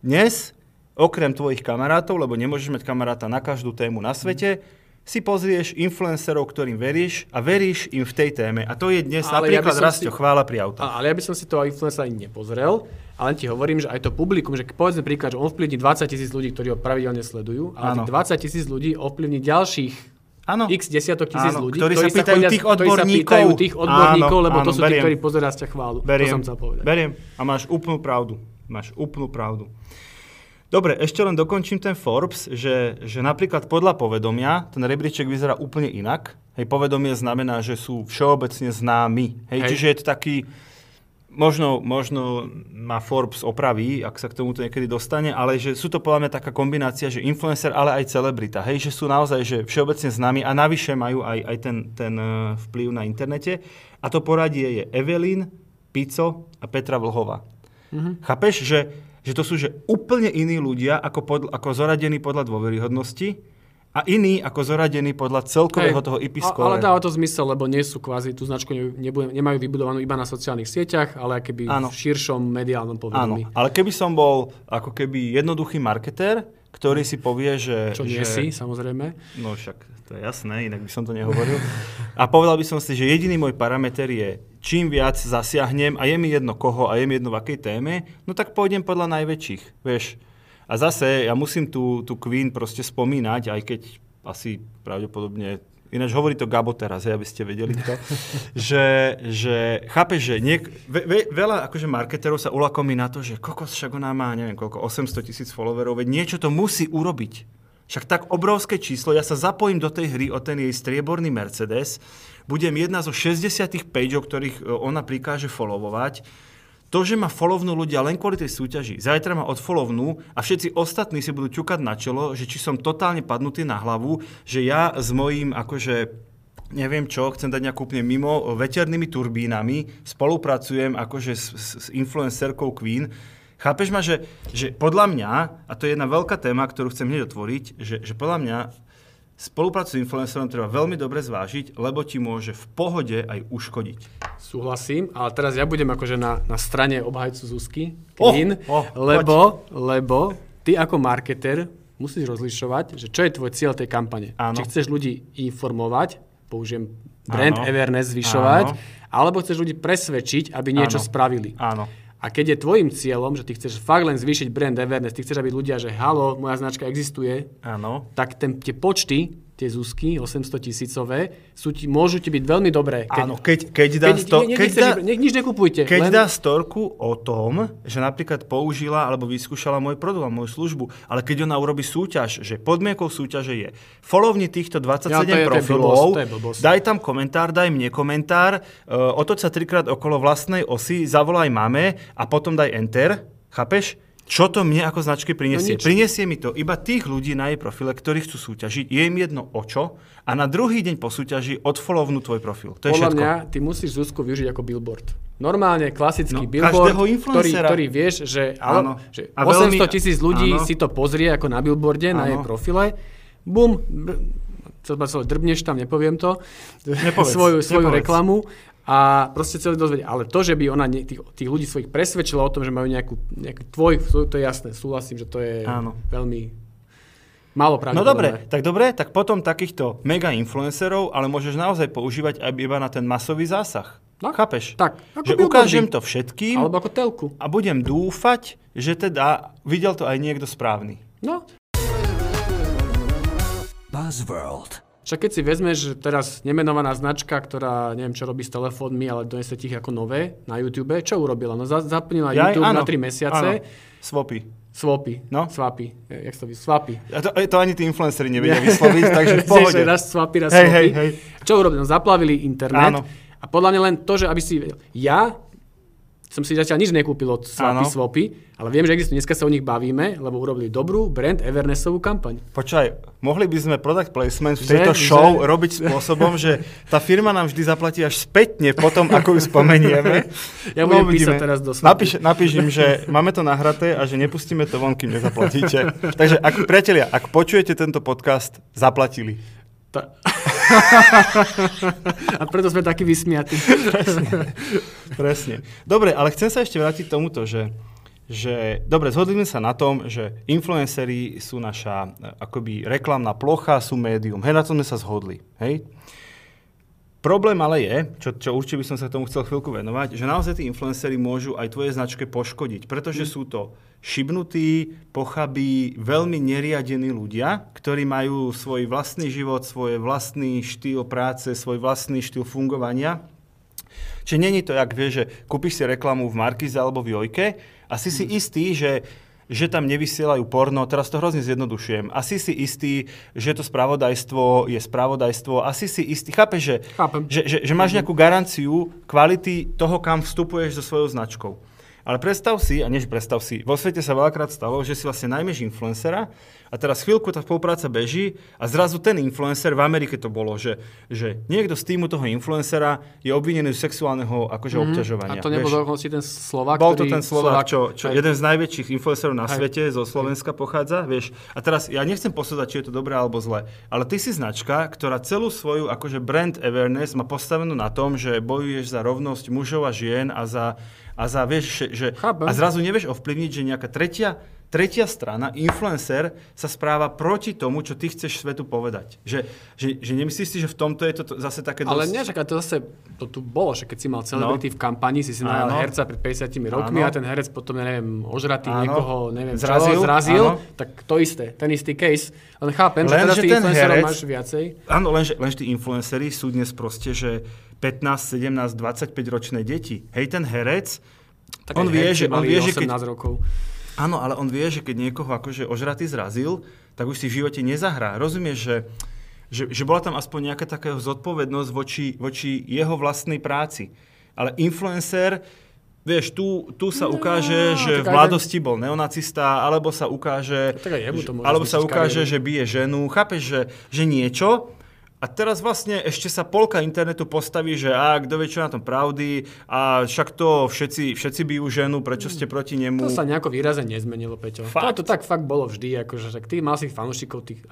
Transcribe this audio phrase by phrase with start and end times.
[0.00, 0.50] Dnes,
[0.94, 4.58] okrem tvojich kamarátov, lebo nemôžeš mať kamaráta na každú tému na svete,
[5.04, 8.64] si pozrieš influencerov, ktorým veríš a veríš im v tej téme.
[8.64, 10.88] A to je dnes Ale ja napríklad som Rastio si- chvála pri autách.
[10.88, 14.10] Ale ja by som si toho influencera ani nepozrel, ale ti hovorím, že aj to
[14.10, 18.00] publikum, že povedzme príklad, že on vplyvní 20 tisíc ľudí, ktorí ho pravidelne sledujú, ale
[18.00, 19.94] tých 20 tisíc ľudí ovplyvní ďalších
[20.46, 20.68] Áno.
[20.68, 23.28] x desiatok tisíc Áno, ľudí, ktorí sa pýtajú tých ktorí sa odborníkov.
[23.28, 25.02] pýtajú tých odborníkov, Áno, lebo to áno, sú tí, beriem.
[25.02, 25.98] ktorí pozerá sťa chválu.
[26.00, 26.82] Beriem, To som chcel povedať.
[26.82, 27.10] beriem.
[27.36, 28.40] A máš úplnú pravdu.
[28.66, 29.68] Máš úplnú pravdu.
[30.74, 35.86] Dobre, ešte len dokončím ten Forbes, že, že napríklad podľa povedomia ten rebríček vyzerá úplne
[35.86, 36.34] inak.
[36.58, 39.38] Hej, povedomie znamená, že sú všeobecne známi.
[39.54, 39.70] Hej, Hej.
[39.70, 40.36] Čiže je to taký,
[41.30, 46.02] možno, možno ma Forbes opraví, ak sa k tomuto niekedy dostane, ale že sú to
[46.02, 48.58] podľa mňa taká kombinácia, že influencer, ale aj celebrita.
[48.66, 52.58] Hej, že sú naozaj že všeobecne známi a navyše majú aj, aj ten, ten eh,
[52.66, 53.62] vplyv na internete.
[54.02, 55.54] A to poradie je Evelyn,
[55.94, 57.46] Pico a Petra Vlhová.
[57.94, 58.26] Mm-hmm.
[58.26, 58.90] Chápeš, že,
[59.24, 63.40] že to sú že úplne iní ľudia, ako, pod, ako zoradení podľa dôveryhodnosti
[63.94, 66.66] a iný ako zoradený podľa celkového Hej, toho IP score.
[66.66, 70.18] Ale dáva to zmysel, lebo nie sú kvázi, tú značku ne- nebude, nemajú vybudovanú iba
[70.18, 71.88] na sociálnych sieťach, ale keby Áno.
[71.88, 73.42] v širšom mediálnom Áno, povedomí.
[73.54, 76.42] ale keby som bol ako keby jednoduchý marketér,
[76.74, 77.94] ktorý si povie, že...
[77.94, 79.14] Čo nie že, si, samozrejme.
[79.38, 79.78] No však
[80.10, 81.56] to je jasné, inak by som to nehovoril.
[82.20, 86.16] A povedal by som si, že jediný môj parameter je, čím viac zasiahnem a je
[86.16, 89.84] mi jedno koho a je mi jedno v akej téme, no tak pôjdem podľa najväčších,
[89.84, 90.16] vieš.
[90.64, 93.80] A zase ja musím tú, tú Queen proste spomínať, aj keď
[94.24, 95.60] asi pravdepodobne
[95.94, 97.94] Ináč hovorí to Gabo teraz, hej, aby ste vedeli to,
[98.66, 103.38] že, že chápeš, že niek- ve, ve, veľa akože marketerov sa ulakomí na to, že
[103.38, 107.46] kokos však ona má, neviem koľko, 800 tisíc followerov, veď niečo to musí urobiť.
[107.94, 112.02] Však tak obrovské číslo, ja sa zapojím do tej hry o ten jej strieborný Mercedes,
[112.50, 113.46] budem jedna zo 60
[113.94, 116.26] pageov, ktorých e, ona prikáže followovať,
[116.90, 121.22] to, že ma follownú ľudia len kvôli tej súťaži, zajtra ma odfollownú a všetci ostatní
[121.22, 125.14] si budú ťukať na čelo, že či som totálne padnutý na hlavu, že ja s
[125.14, 126.10] mojím akože
[126.74, 132.74] neviem čo, chcem dať nejakú úplne mimo veternými turbínami, spolupracujem akože s, s, s influencerkou
[132.74, 133.06] Queen.
[133.64, 135.30] Chápeš ma, že, že podľa mňa,
[135.64, 138.58] a to je jedna veľká téma, ktorú chcem hneď otvoriť, že, že podľa mňa
[139.40, 143.98] spoluprácu s influencerom treba veľmi dobre zvážiť, lebo ti môže v pohode aj uškodiť.
[144.36, 149.64] Súhlasím, ale teraz ja budem akože na, na strane obhajcu Zuzky, Oh, Queen, oh, lebo,
[149.72, 154.36] lebo ty ako marketer musíš rozlišovať, že čo je tvoj cieľ tej kampane.
[154.36, 154.60] Áno.
[154.60, 156.20] Či chceš ľudí informovať,
[156.52, 156.94] použijem
[157.26, 157.66] brand Áno.
[157.66, 158.78] awareness zvyšovať, Áno.
[159.08, 161.06] alebo chceš ľudí presvedčiť, aby niečo Áno.
[161.08, 161.50] spravili.
[161.58, 162.03] Áno.
[162.24, 165.44] A keď je tvojim cieľom, že ty chceš fakt len zvýšiť brand awareness, ty chceš,
[165.44, 168.08] aby ľudia, že halo, moja značka existuje, Áno.
[168.16, 173.08] tak ten, tie počty, tie zúsky, 800 tisícové, sú ti, môžu ti byť veľmi dobré.
[173.08, 175.88] Áno, keď, keď dá, keď, sto, ne, keď dá, ne, nič nekupujte.
[175.88, 180.52] keď len, dá storku o tom, že napríklad použila alebo vyskúšala môj produkt a moju
[180.52, 183.68] službu, ale keď ona urobí súťaž, že podmienkou súťaže je
[184.04, 187.48] followni týchto 27 Ja, to je- to je profilov, blbosť, to je daj tam komentár,
[187.50, 192.68] daj mne komentár, uh, otoč sa trikrát okolo vlastnej osy, zavolaj mame a potom daj
[192.68, 193.96] enter, chápeš?
[194.26, 195.72] Čo to mne ako značke prinesie?
[195.72, 195.84] No nič.
[195.84, 199.46] prinesie mi to iba tých ľudí na jej profile, ktorí chcú súťažiť, je im jedno
[199.46, 202.72] o čo a na druhý deň po súťaži odfollownú tvoj profil.
[202.78, 203.20] To je Podľa všetko.
[203.20, 205.06] mňa ty musíš Zuzku využiť ako billboard.
[205.36, 208.96] Normálne klasický No, billboard, ktorý, ktorý vieš, že, Áno.
[209.10, 210.62] že A 800 veľmi- tisíc ľudí áno.
[210.62, 212.30] si to pozrie ako na billboarde, na Áno.
[212.30, 212.96] jej profile.
[213.44, 213.76] Bum,
[214.82, 216.40] chcel drbneš tam, nepoviem to,
[216.86, 218.00] Nepovedz, svoju, svoju nepovedz.
[218.00, 218.36] reklamu
[218.84, 218.96] a
[219.30, 220.04] proste celý dozvedieť.
[220.04, 222.84] Ale to, že by ona nie, tých, tých ľudí svojich presvedčila o tom, že majú
[222.84, 225.96] nejakú, nejaký tvoj, to je jasné, súhlasím, že to je Áno.
[226.06, 226.52] veľmi
[227.54, 228.04] málo No pravdepodobné.
[228.04, 232.86] dobre, tak dobre, tak potom takýchto mega influencerov, ale môžeš naozaj používať aj iba na
[232.88, 234.02] ten masový zásah.
[234.20, 234.76] No, Chápeš?
[234.76, 237.26] tak, ako že ukážem to všetkým Alebo ako telku.
[237.36, 241.00] a budem dúfať, že teda videl to aj niekto správny.
[241.18, 241.48] No,
[243.88, 244.83] Buzzworld.
[245.04, 249.22] Však keď si vezmeš, že teraz nemenovaná značka, ktorá neviem čo robí s telefónmi, ale
[249.24, 251.52] donese ti ich ako nové na YouTube, čo urobila?
[251.52, 251.84] No za,
[252.26, 254.00] aj- YouTube áno, na 3 mesiace, Áno.
[254.00, 254.38] Swapy.
[254.72, 255.46] swapy, No.
[255.46, 256.94] swapy, e, jak to vy, swapy.
[257.08, 259.80] A to, to ani tí influenceri nevedia vysloviť, takže v pohode.
[259.84, 260.74] Raz swapy, raz Hej, swapy.
[260.74, 261.08] hej, hej.
[261.40, 261.78] Čo urobili?
[261.78, 263.00] No zaplavili internet Áno.
[263.38, 264.80] a podľa mňa len to, že aby si vedel.
[264.90, 265.36] Ja
[266.34, 268.24] som si zatiaľ nič nekúpil od swapy, swapy,
[268.58, 269.22] ale viem, že existujú.
[269.22, 272.42] Dneska sa o nich bavíme, lebo urobili dobrú brand awarenessovú kampaň.
[272.50, 272.86] Počkaj,
[273.22, 277.30] mohli by sme product placement v Že- tejto že- show robiť spôsobom, že tá firma
[277.30, 280.26] nám vždy zaplatí až spätne potom, ako ju spomenieme.
[280.78, 281.38] Ja budem uvidíme.
[281.38, 281.70] písať teraz do.
[281.70, 285.94] Napíš, napíš im, že máme to nahraté a že nepustíme to von, kým nezaplatíte.
[286.18, 289.38] Takže, ak, priatelia, ak počujete tento podcast, zaplatili.
[289.94, 290.10] Ta...
[292.40, 293.56] a preto sme takí vysmiatí.
[295.14, 295.62] Presne.
[295.84, 297.70] Dobre, ale chcem sa ešte vrátiť k tomuto, že,
[298.26, 302.08] že dobre, zhodli sme sa na tom, že influenceri sú naša e,
[302.40, 304.40] akoby reklamná plocha, sú médium.
[304.42, 305.44] Hej, na tom sme sa zhodli.
[305.60, 305.84] Hej?
[307.24, 310.60] Problém ale je, čo, čo určite by som sa tomu chcel chvíľku venovať, že naozaj
[310.60, 313.72] tí influenceri môžu aj tvoje značke poškodiť, pretože sú to
[314.04, 321.80] šibnutí, pochabí, veľmi neriadení ľudia, ktorí majú svoj vlastný život, svoj vlastný štýl práce, svoj
[321.80, 323.24] vlastný štýl fungovania.
[324.28, 327.56] Čiže není to, jak vieš, že kúpiš si reklamu v Markize alebo v Jojke
[327.88, 329.00] a si si istý, že,
[329.48, 334.80] že tam nevysielajú porno, teraz to hrozne zjednodušujem, a si istý, že to spravodajstvo je
[334.80, 337.22] spravodajstvo, a si si istý, chápeš, že, Chápem.
[337.28, 341.52] že, že, že máš nejakú garanciu kvality toho, kam vstupuješ so svojou značkou.
[342.04, 345.32] Ale predstav si, a než predstav si, vo svete sa veľakrát stalo, že si vlastne
[345.32, 346.28] najmeš influencera
[346.68, 350.76] a teraz chvíľku tá spolupráca beží a zrazu ten influencer, v Amerike to bolo, že,
[351.08, 354.92] že niekto z týmu toho influencera je obvinený z sexuálneho akože mm-hmm.
[354.92, 355.40] obťažovania.
[355.40, 358.20] A to nebol dokonca ten Slovák, Bol to ten Slovák, čo, čo Hej.
[358.20, 359.56] jeden z najväčších influencerov na Hej.
[359.56, 361.32] svete zo Slovenska pochádza, vieš.
[361.56, 364.84] A teraz ja nechcem posúdať, či je to dobré alebo zlé, ale ty si značka,
[364.92, 369.88] ktorá celú svoju akože brand awareness má postavenú na tom, že bojuješ za rovnosť mužov
[369.88, 370.76] a žien a za,
[371.14, 372.46] a za vieš, že, že Chápem.
[372.46, 377.94] a zrazu nevieš ovplyvniť, že nejaká tretia tretia strana, influencer, sa správa proti tomu, čo
[377.94, 379.22] ty chceš svetu povedať.
[379.22, 379.46] Že,
[379.78, 382.10] že, že nemyslíš si, že v tomto je to zase také Ale dosť...
[382.10, 382.76] nie, to zase,
[383.14, 385.78] to tu bolo, že keď si mal celebrity v kampani, si si najal No.
[385.78, 387.06] Herca pred 50 rokmi Áno.
[387.06, 388.82] a ten herec potom, neviem, ožratý Áno.
[388.82, 389.94] niekoho, neviem Zrazil.
[389.94, 392.34] čo, zrazil, tak to isté, ten istý case.
[392.58, 394.64] Len chápem, že Len, teraz že tých ten influencerov herec- máš viacej.
[394.90, 397.46] Áno, lenže, lenže tí influenceri sú dnes proste, že
[397.84, 400.08] 15, 17, 25 ročné deti.
[400.16, 401.04] Hej, ten herec,
[401.68, 403.44] Tak on vie, že, on vie, že 18 keď, rokov.
[404.00, 406.64] Áno, ale on vie, že keď niekoho akože ožratý zrazil,
[406.96, 408.16] tak už si v živote nezahrá.
[408.16, 408.76] Rozumieš, že,
[409.52, 413.92] že, že bola tam aspoň nejaká taká zodpovednosť voči, voči jeho vlastnej práci.
[414.32, 415.44] Ale influencer,
[416.02, 420.90] vieš, tu, tu sa ukáže, že tak v mladosti bol neonacista, alebo sa ukáže, Tak
[420.90, 422.32] aj jemu to môže alebo sa ukáže, kariéru.
[422.32, 423.00] že bije ženu.
[423.12, 423.60] Chápeš, že,
[423.94, 424.73] že niečo,
[425.24, 428.78] a teraz vlastne ešte sa polka internetu postaví, že a kto vie, čo na tom
[428.78, 433.00] pravdy a však to všetci, všetci bijú ženu, prečo ste proti nemu.
[433.00, 434.68] To sa nejako výrazne nezmenilo, Peťo.
[434.68, 434.84] Fakt?
[434.92, 437.64] To, to tak fakt bolo vždy, akože však ty mal si fanúšikov, tých,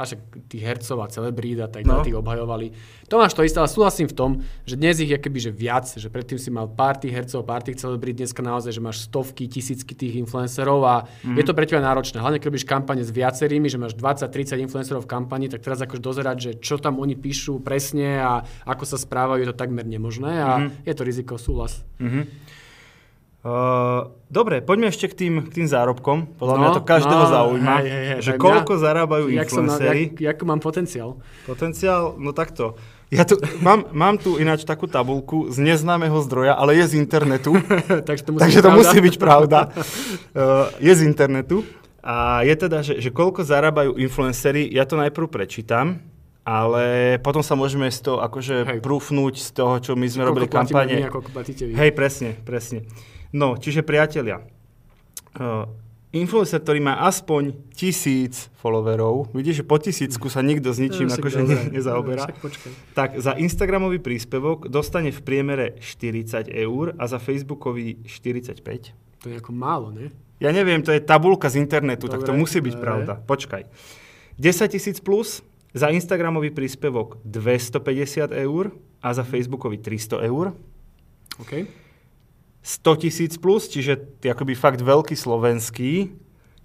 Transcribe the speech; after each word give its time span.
tých 0.46 0.62
hercov 0.62 0.96
a 0.98 1.06
celebrít 1.06 1.60
a 1.60 1.68
tak 1.68 1.84
No. 1.84 2.00
tých 2.00 2.16
obhajovali. 2.16 2.72
To 3.06 3.18
máš 3.18 3.34
to 3.34 3.42
isté, 3.42 3.58
ale 3.58 3.68
súhlasím 3.68 4.06
v 4.06 4.14
tom, 4.14 4.30
že 4.64 4.74
dnes 4.74 4.96
ich 4.96 5.06
je 5.06 5.18
keby 5.18 5.38
že 5.38 5.52
viac, 5.52 5.84
že 5.84 6.08
predtým 6.08 6.38
si 6.38 6.48
mal 6.48 6.64
pár 6.64 6.96
tých 6.96 7.12
hercov, 7.12 7.42
pár 7.42 7.60
tých 7.60 7.76
celebrít, 7.76 8.16
dneska 8.16 8.40
naozaj, 8.40 8.70
že 8.70 8.80
máš 8.80 9.04
stovky, 9.04 9.44
tisícky 9.44 9.92
tých 9.92 10.16
influencerov 10.16 10.80
a 10.80 10.94
Mhm. 11.20 11.34
je 11.34 11.44
to 11.44 11.52
pre 11.52 11.66
teba 11.66 11.82
náročné. 11.82 12.16
Hlavne 12.16 12.38
keď 12.38 12.48
robíš 12.48 12.64
kampane 12.64 13.02
s 13.02 13.10
viacerými, 13.10 13.66
že 13.66 13.76
máš 13.76 13.92
20-30 13.92 14.62
influencerov 14.62 15.02
v 15.02 15.10
kampani, 15.10 15.48
tak 15.48 15.60
teraz 15.60 15.82
akože 15.82 15.98
dozerať, 15.98 16.36
že 16.38 16.50
čo 16.56 16.78
tam 16.78 16.96
oni 16.96 17.12
píšu 17.12 17.41
presne 17.58 18.16
a 18.16 18.32
ako 18.62 18.84
sa 18.84 18.94
správajú, 18.96 19.40
je 19.40 19.48
to 19.48 19.56
takmer 19.56 19.82
nemožné 19.82 20.32
a 20.36 20.50
Mhm. 20.60 20.68
je 20.82 20.94
to 20.94 21.02
riziko, 21.02 21.34
súhlas. 21.34 21.82
Uh, 23.42 24.06
dobre, 24.28 24.60
poďme 24.60 24.86
ešte 24.86 25.08
k 25.08 25.14
tým, 25.16 25.34
k 25.42 25.50
tým 25.52 25.66
zárobkom. 25.66 26.30
Podľa 26.32 26.54
No, 26.54 26.60
mňa 26.60 26.70
to 26.72 26.82
každého 26.84 27.24
no, 27.26 27.32
zaujíma, 27.32 27.74
hej, 27.76 27.90
hej, 27.90 28.18
že 28.22 28.32
koľko 28.36 28.70
mňa- 28.70 28.82
zarábajú 28.84 29.24
Jak 29.26 29.48
som 29.50 29.66
influencery. 29.66 30.02
jak, 30.06 30.20
jak 30.22 30.38
mám 30.44 30.60
potenciál. 30.60 31.10
Potenciál, 31.42 32.14
no 32.16 32.30
takto. 32.30 32.78
Ja 33.10 33.26
tu, 33.26 33.34
mám, 33.58 33.90
mám 33.90 34.14
tu 34.14 34.38
ináč 34.38 34.62
takú 34.62 34.86
tabulku 34.86 35.50
z 35.50 35.58
neznámeho 35.58 36.22
zdroja, 36.22 36.54
ale 36.54 36.78
je 36.78 36.86
z 36.86 36.94
internetu. 36.96 37.58
Takže 38.08 38.22
to 38.22 38.30
musí 38.30 38.40
takže 38.40 38.56
byť 38.56 38.62
to 38.62 38.70
pravda. 38.70 38.78
musí 38.78 38.98
byť 39.00 39.16
pravda. 39.18 39.58
Uh, 40.32 40.40
je 40.78 40.92
z 40.94 41.02
internetu. 41.02 41.66
A 42.00 42.40
je 42.40 42.54
teda, 42.56 42.78
že, 42.80 42.96
že 42.96 43.10
koľko 43.10 43.42
zarábajú 43.42 43.94
influencery, 43.96 44.64
ja 44.66 44.82
to 44.82 44.94
najprv 44.94 45.26
prečítam, 45.28 45.98
ale 46.42 47.16
potom 47.18 47.40
sa 47.40 47.54
môžeme 47.54 47.86
z 47.86 48.02
toho 48.02 48.18
akože 48.18 48.56
Hej. 48.66 48.78
prúfnúť 48.82 49.34
z 49.38 49.50
toho, 49.52 49.78
čo 49.78 49.92
my 49.94 50.06
sme 50.06 50.22
robili 50.24 50.46
kampane. 50.46 51.06
Hej, 51.54 51.90
presne, 51.92 52.34
presne. 52.38 52.82
No, 53.30 53.54
čiže 53.54 53.80
priatelia, 53.80 54.42
uh, 55.38 55.64
influencer, 56.10 56.60
ktorý 56.60 56.82
má 56.82 57.00
aspoň 57.02 57.56
tisíc 57.72 58.52
followerov, 58.58 59.32
vidíš, 59.32 59.62
že 59.62 59.64
po 59.64 59.78
tisícku 59.78 60.28
sa 60.28 60.44
nikto 60.44 60.68
s 60.68 60.78
ničím 60.78 61.08
No, 61.08 61.16
akože 61.16 61.38
dobre. 61.40 61.48
ne, 61.48 61.62
nezaoberá, 61.72 62.28
počkaj. 62.36 62.70
tak 62.92 63.16
za 63.16 63.32
Instagramový 63.32 63.96
príspevok 63.98 64.68
dostane 64.68 65.08
v 65.08 65.20
priemere 65.22 65.78
40 65.78 66.50
eur 66.50 66.92
a 66.94 67.06
za 67.06 67.16
Facebookový 67.16 68.04
45. 68.04 68.92
To 69.22 69.30
je 69.30 69.38
ako 69.38 69.52
málo, 69.54 69.88
ne? 69.88 70.10
Ja 70.36 70.50
neviem, 70.50 70.82
to 70.82 70.90
je 70.90 70.98
tabulka 70.98 71.46
z 71.46 71.62
internetu, 71.62 72.10
tak 72.10 72.20
to 72.20 72.34
Dobre, 72.34 72.42
musí 72.42 72.58
byť 72.58 72.74
dobre. 72.74 72.82
pravda. 72.82 73.12
Počkaj. 73.16 73.62
10 74.36 74.42
tisíc 74.68 74.98
plus, 74.98 75.40
za 75.72 75.88
Instagramový 75.88 76.52
príspevok 76.52 77.20
250 77.24 78.32
eur 78.32 78.72
a 79.00 79.08
za 79.16 79.24
Facebookový 79.24 79.80
300 79.80 80.28
eur. 80.28 80.52
OK. 81.40 81.64
100 82.62 83.02
tisíc 83.02 83.32
plus, 83.40 83.66
čiže 83.66 84.22
akoby 84.22 84.54
fakt 84.54 84.84
veľký 84.84 85.18
slovenský, 85.18 86.14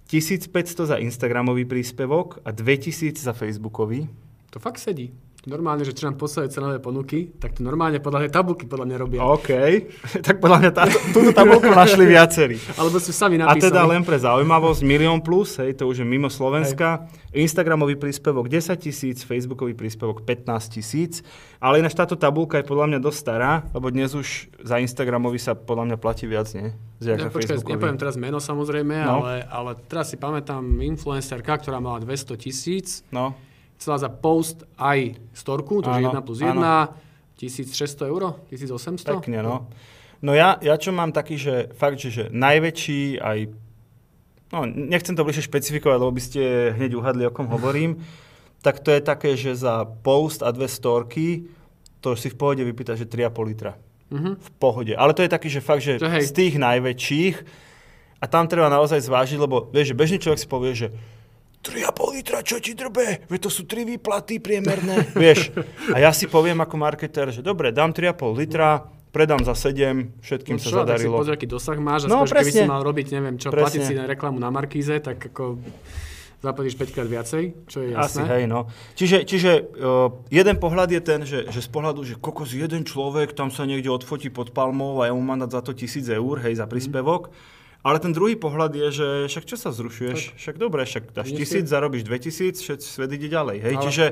1500 0.08 0.94
za 0.94 0.96
Instagramový 0.96 1.68
príspevok 1.68 2.40
a 2.46 2.54
2000 2.54 3.18
za 3.18 3.34
Facebookový. 3.34 4.08
To 4.54 4.62
fakt 4.62 4.80
sedí. 4.80 5.12
Normálne, 5.46 5.86
že 5.86 5.94
čo 5.94 6.10
nám 6.10 6.18
posielajú 6.18 6.50
cenové 6.50 6.82
ponuky, 6.82 7.30
tak 7.30 7.54
to 7.54 7.62
normálne 7.62 8.02
podľa 8.02 8.26
tej 8.26 8.32
tabulky 8.34 8.66
podľa 8.66 8.90
mňa 8.90 8.96
robia. 8.98 9.20
OK, 9.22 9.50
tak 10.26 10.42
podľa 10.42 10.58
mňa 10.60 10.70
táto, 10.74 10.98
túto 11.14 11.30
tabulku 11.30 11.70
našli 11.70 12.04
viacerí. 12.04 12.58
Alebo 12.74 12.98
si 12.98 13.14
sami 13.14 13.38
A 13.38 13.46
napísali. 13.46 13.70
teda 13.70 13.86
len 13.86 14.02
pre 14.02 14.18
zaujímavosť, 14.18 14.82
milión 14.82 15.22
plus, 15.22 15.54
hej, 15.62 15.78
to 15.78 15.86
už 15.86 16.02
je 16.02 16.06
mimo 16.06 16.26
Slovenska. 16.26 17.06
Instagramový 17.30 17.94
príspevok 17.94 18.50
10 18.50 18.82
tisíc, 18.82 19.22
Facebookový 19.22 19.78
príspevok 19.78 20.26
15 20.26 20.74
tisíc. 20.74 21.22
Ale 21.62 21.78
ináč 21.78 21.94
táto 21.94 22.18
tabulka 22.18 22.58
je 22.58 22.66
podľa 22.66 22.90
mňa 22.90 22.98
dosť 22.98 23.18
stará, 23.22 23.62
lebo 23.70 23.94
dnes 23.94 24.10
už 24.12 24.50
za 24.58 24.82
Instagramový 24.82 25.38
sa 25.38 25.54
podľa 25.54 25.94
mňa 25.94 25.96
platí 26.02 26.26
viac, 26.26 26.50
nie? 26.50 26.74
Z 26.98 27.14
Ja, 27.14 27.30
počkaj, 27.30 27.62
nepoviem 27.62 27.94
teraz 27.94 28.18
meno 28.18 28.42
samozrejme, 28.42 29.06
No. 29.06 29.22
ale, 29.22 29.46
ale 29.46 29.70
teraz 29.86 30.10
si 30.10 30.18
pamätám 30.18 30.82
influencerka, 30.82 31.62
ktorá 31.62 31.78
mala 31.78 32.02
200 32.02 32.34
tisíc, 32.34 33.06
No, 33.14 33.38
chcela 33.78 33.96
za 34.02 34.10
post 34.10 34.66
aj 34.76 35.14
storku, 35.32 35.80
to 35.80 35.88
je 35.94 36.02
Áno, 36.02 36.18
1 36.18 36.26
plus 36.26 36.38
áno. 36.42 36.60
1, 37.38 37.38
1600 37.38 38.10
eur, 38.10 38.22
1800. 38.50 39.22
pekne, 39.22 39.46
no. 39.46 39.70
No 40.18 40.34
ja, 40.34 40.58
ja 40.58 40.74
čo 40.74 40.90
mám 40.90 41.14
taký, 41.14 41.38
že 41.38 41.70
fakt, 41.78 42.02
že, 42.02 42.10
že 42.10 42.24
najväčší 42.34 43.22
aj 43.22 43.38
no, 44.50 44.66
nechcem 44.66 45.14
to 45.14 45.22
bližšie 45.22 45.46
špecifikovať, 45.46 45.98
lebo 46.02 46.10
by 46.10 46.22
ste 46.22 46.74
hneď 46.74 46.98
uhadli, 46.98 47.22
o 47.22 47.30
kom 47.30 47.46
hovorím, 47.46 48.02
tak 48.66 48.82
to 48.82 48.90
je 48.90 48.98
také, 48.98 49.38
že 49.38 49.54
za 49.54 49.86
post 49.86 50.42
a 50.42 50.50
dve 50.50 50.66
storky 50.66 51.46
to 52.02 52.18
si 52.18 52.30
v 52.30 52.36
pohode 52.38 52.62
vypýta, 52.62 52.98
že 52.98 53.06
3,5 53.06 53.50
litra. 53.50 53.72
Mhm. 54.08 54.30
V 54.40 54.50
pohode. 54.58 54.94
Ale 54.96 55.12
to 55.14 55.22
je 55.22 55.30
taký, 55.30 55.48
že 55.52 55.60
fakt, 55.60 55.84
že 55.84 56.00
To 56.00 56.10
hej. 56.10 56.26
z 56.26 56.32
tých 56.34 56.54
najväčších 56.58 57.36
a 58.18 58.24
tam 58.26 58.50
treba 58.50 58.66
naozaj 58.72 59.04
zvážiť, 59.04 59.38
lebo 59.38 59.70
vieš, 59.70 59.94
že 59.94 59.98
bežný 59.98 60.18
človek 60.18 60.40
si 60.42 60.48
povie, 60.50 60.72
že 60.74 60.88
3,5 61.60 62.14
litra, 62.14 62.38
čo 62.40 62.56
ti 62.58 62.72
drbe? 62.72 63.26
Veď 63.26 63.40
to 63.44 63.50
sú 63.50 63.66
3 63.66 63.84
výplaty 63.84 64.38
priemerné. 64.38 65.10
vieš, 65.18 65.50
a 65.90 65.98
ja 65.98 66.14
si 66.14 66.30
poviem 66.30 66.58
ako 66.58 66.74
marketer, 66.76 67.28
že 67.28 67.42
dobre, 67.42 67.74
dám 67.74 67.90
3,5 67.90 68.14
litra, 68.38 68.86
predám 69.10 69.42
za 69.42 69.56
7, 69.56 70.22
všetkým 70.22 70.56
No 70.56 70.62
sa 70.62 70.68
čo, 70.68 70.76
tak 70.78 70.78
si 70.78 71.08
zadarilo. 71.08 71.16
pozri, 71.18 71.32
aký 71.34 71.46
dosah 71.48 71.76
máš 71.76 72.06
a 72.06 72.12
No, 72.12 72.22
no, 72.22 72.28
keby 72.28 72.52
si 72.52 72.62
mal 72.62 72.80
robiť, 72.80 73.06
neviem 73.10 73.36
čo, 73.36 73.50
Presne. 73.50 73.62
platiť 73.64 73.80
si 73.82 73.94
na 73.98 74.04
reklamu 74.06 74.38
na 74.38 74.48
Markíze, 74.48 75.00
tak 75.02 75.18
ako 75.18 75.58
zaplatíš 76.38 76.78
5 76.78 76.94
krát 76.94 77.08
viacej, 77.10 77.42
čo 77.66 77.82
je 77.82 77.98
Asi, 77.98 78.22
jasné. 78.22 78.22
hej, 78.30 78.42
no. 78.46 78.70
Čiže, 78.94 79.26
čiže 79.26 79.50
uh, 79.58 80.14
jeden 80.30 80.54
pohľad 80.62 80.94
je 80.94 81.00
ten, 81.02 81.20
že, 81.26 81.50
že 81.50 81.58
z 81.58 81.66
pohľadu, 81.66 82.06
že 82.06 82.14
kokos 82.14 82.54
jeden 82.54 82.86
človek 82.86 83.34
tam 83.34 83.50
sa 83.50 83.66
niekde 83.66 83.90
odfotí 83.90 84.30
pod 84.30 84.54
palmou 84.54 85.02
a 85.02 85.10
ja 85.10 85.12
mu 85.12 85.18
mám 85.18 85.42
dať 85.42 85.50
za 85.50 85.60
to 85.66 85.72
tisíc 85.74 86.06
eur, 86.06 86.38
hej, 86.38 86.54
za 86.54 86.70
príspevok. 86.70 87.34
Ale 87.78 87.98
ten 87.98 88.10
druhý 88.10 88.34
pohľad 88.34 88.74
je, 88.74 88.88
že 88.90 89.06
však 89.30 89.44
čo 89.44 89.56
sa 89.56 89.70
vzrušuješ? 89.70 90.34
Však 90.34 90.56
dobre, 90.58 90.82
však 90.82 91.14
dáš 91.14 91.30
Nie 91.30 91.38
si- 91.38 91.62
tisíc, 91.62 91.66
zarobíš 91.66 92.02
dve 92.02 92.18
tisíc, 92.18 92.58
všet, 92.58 92.82
svet 92.82 93.10
ide 93.12 93.30
ďalej. 93.30 93.56
Hej? 93.60 93.74
Ale- 93.74 93.84
Čiže 93.86 94.04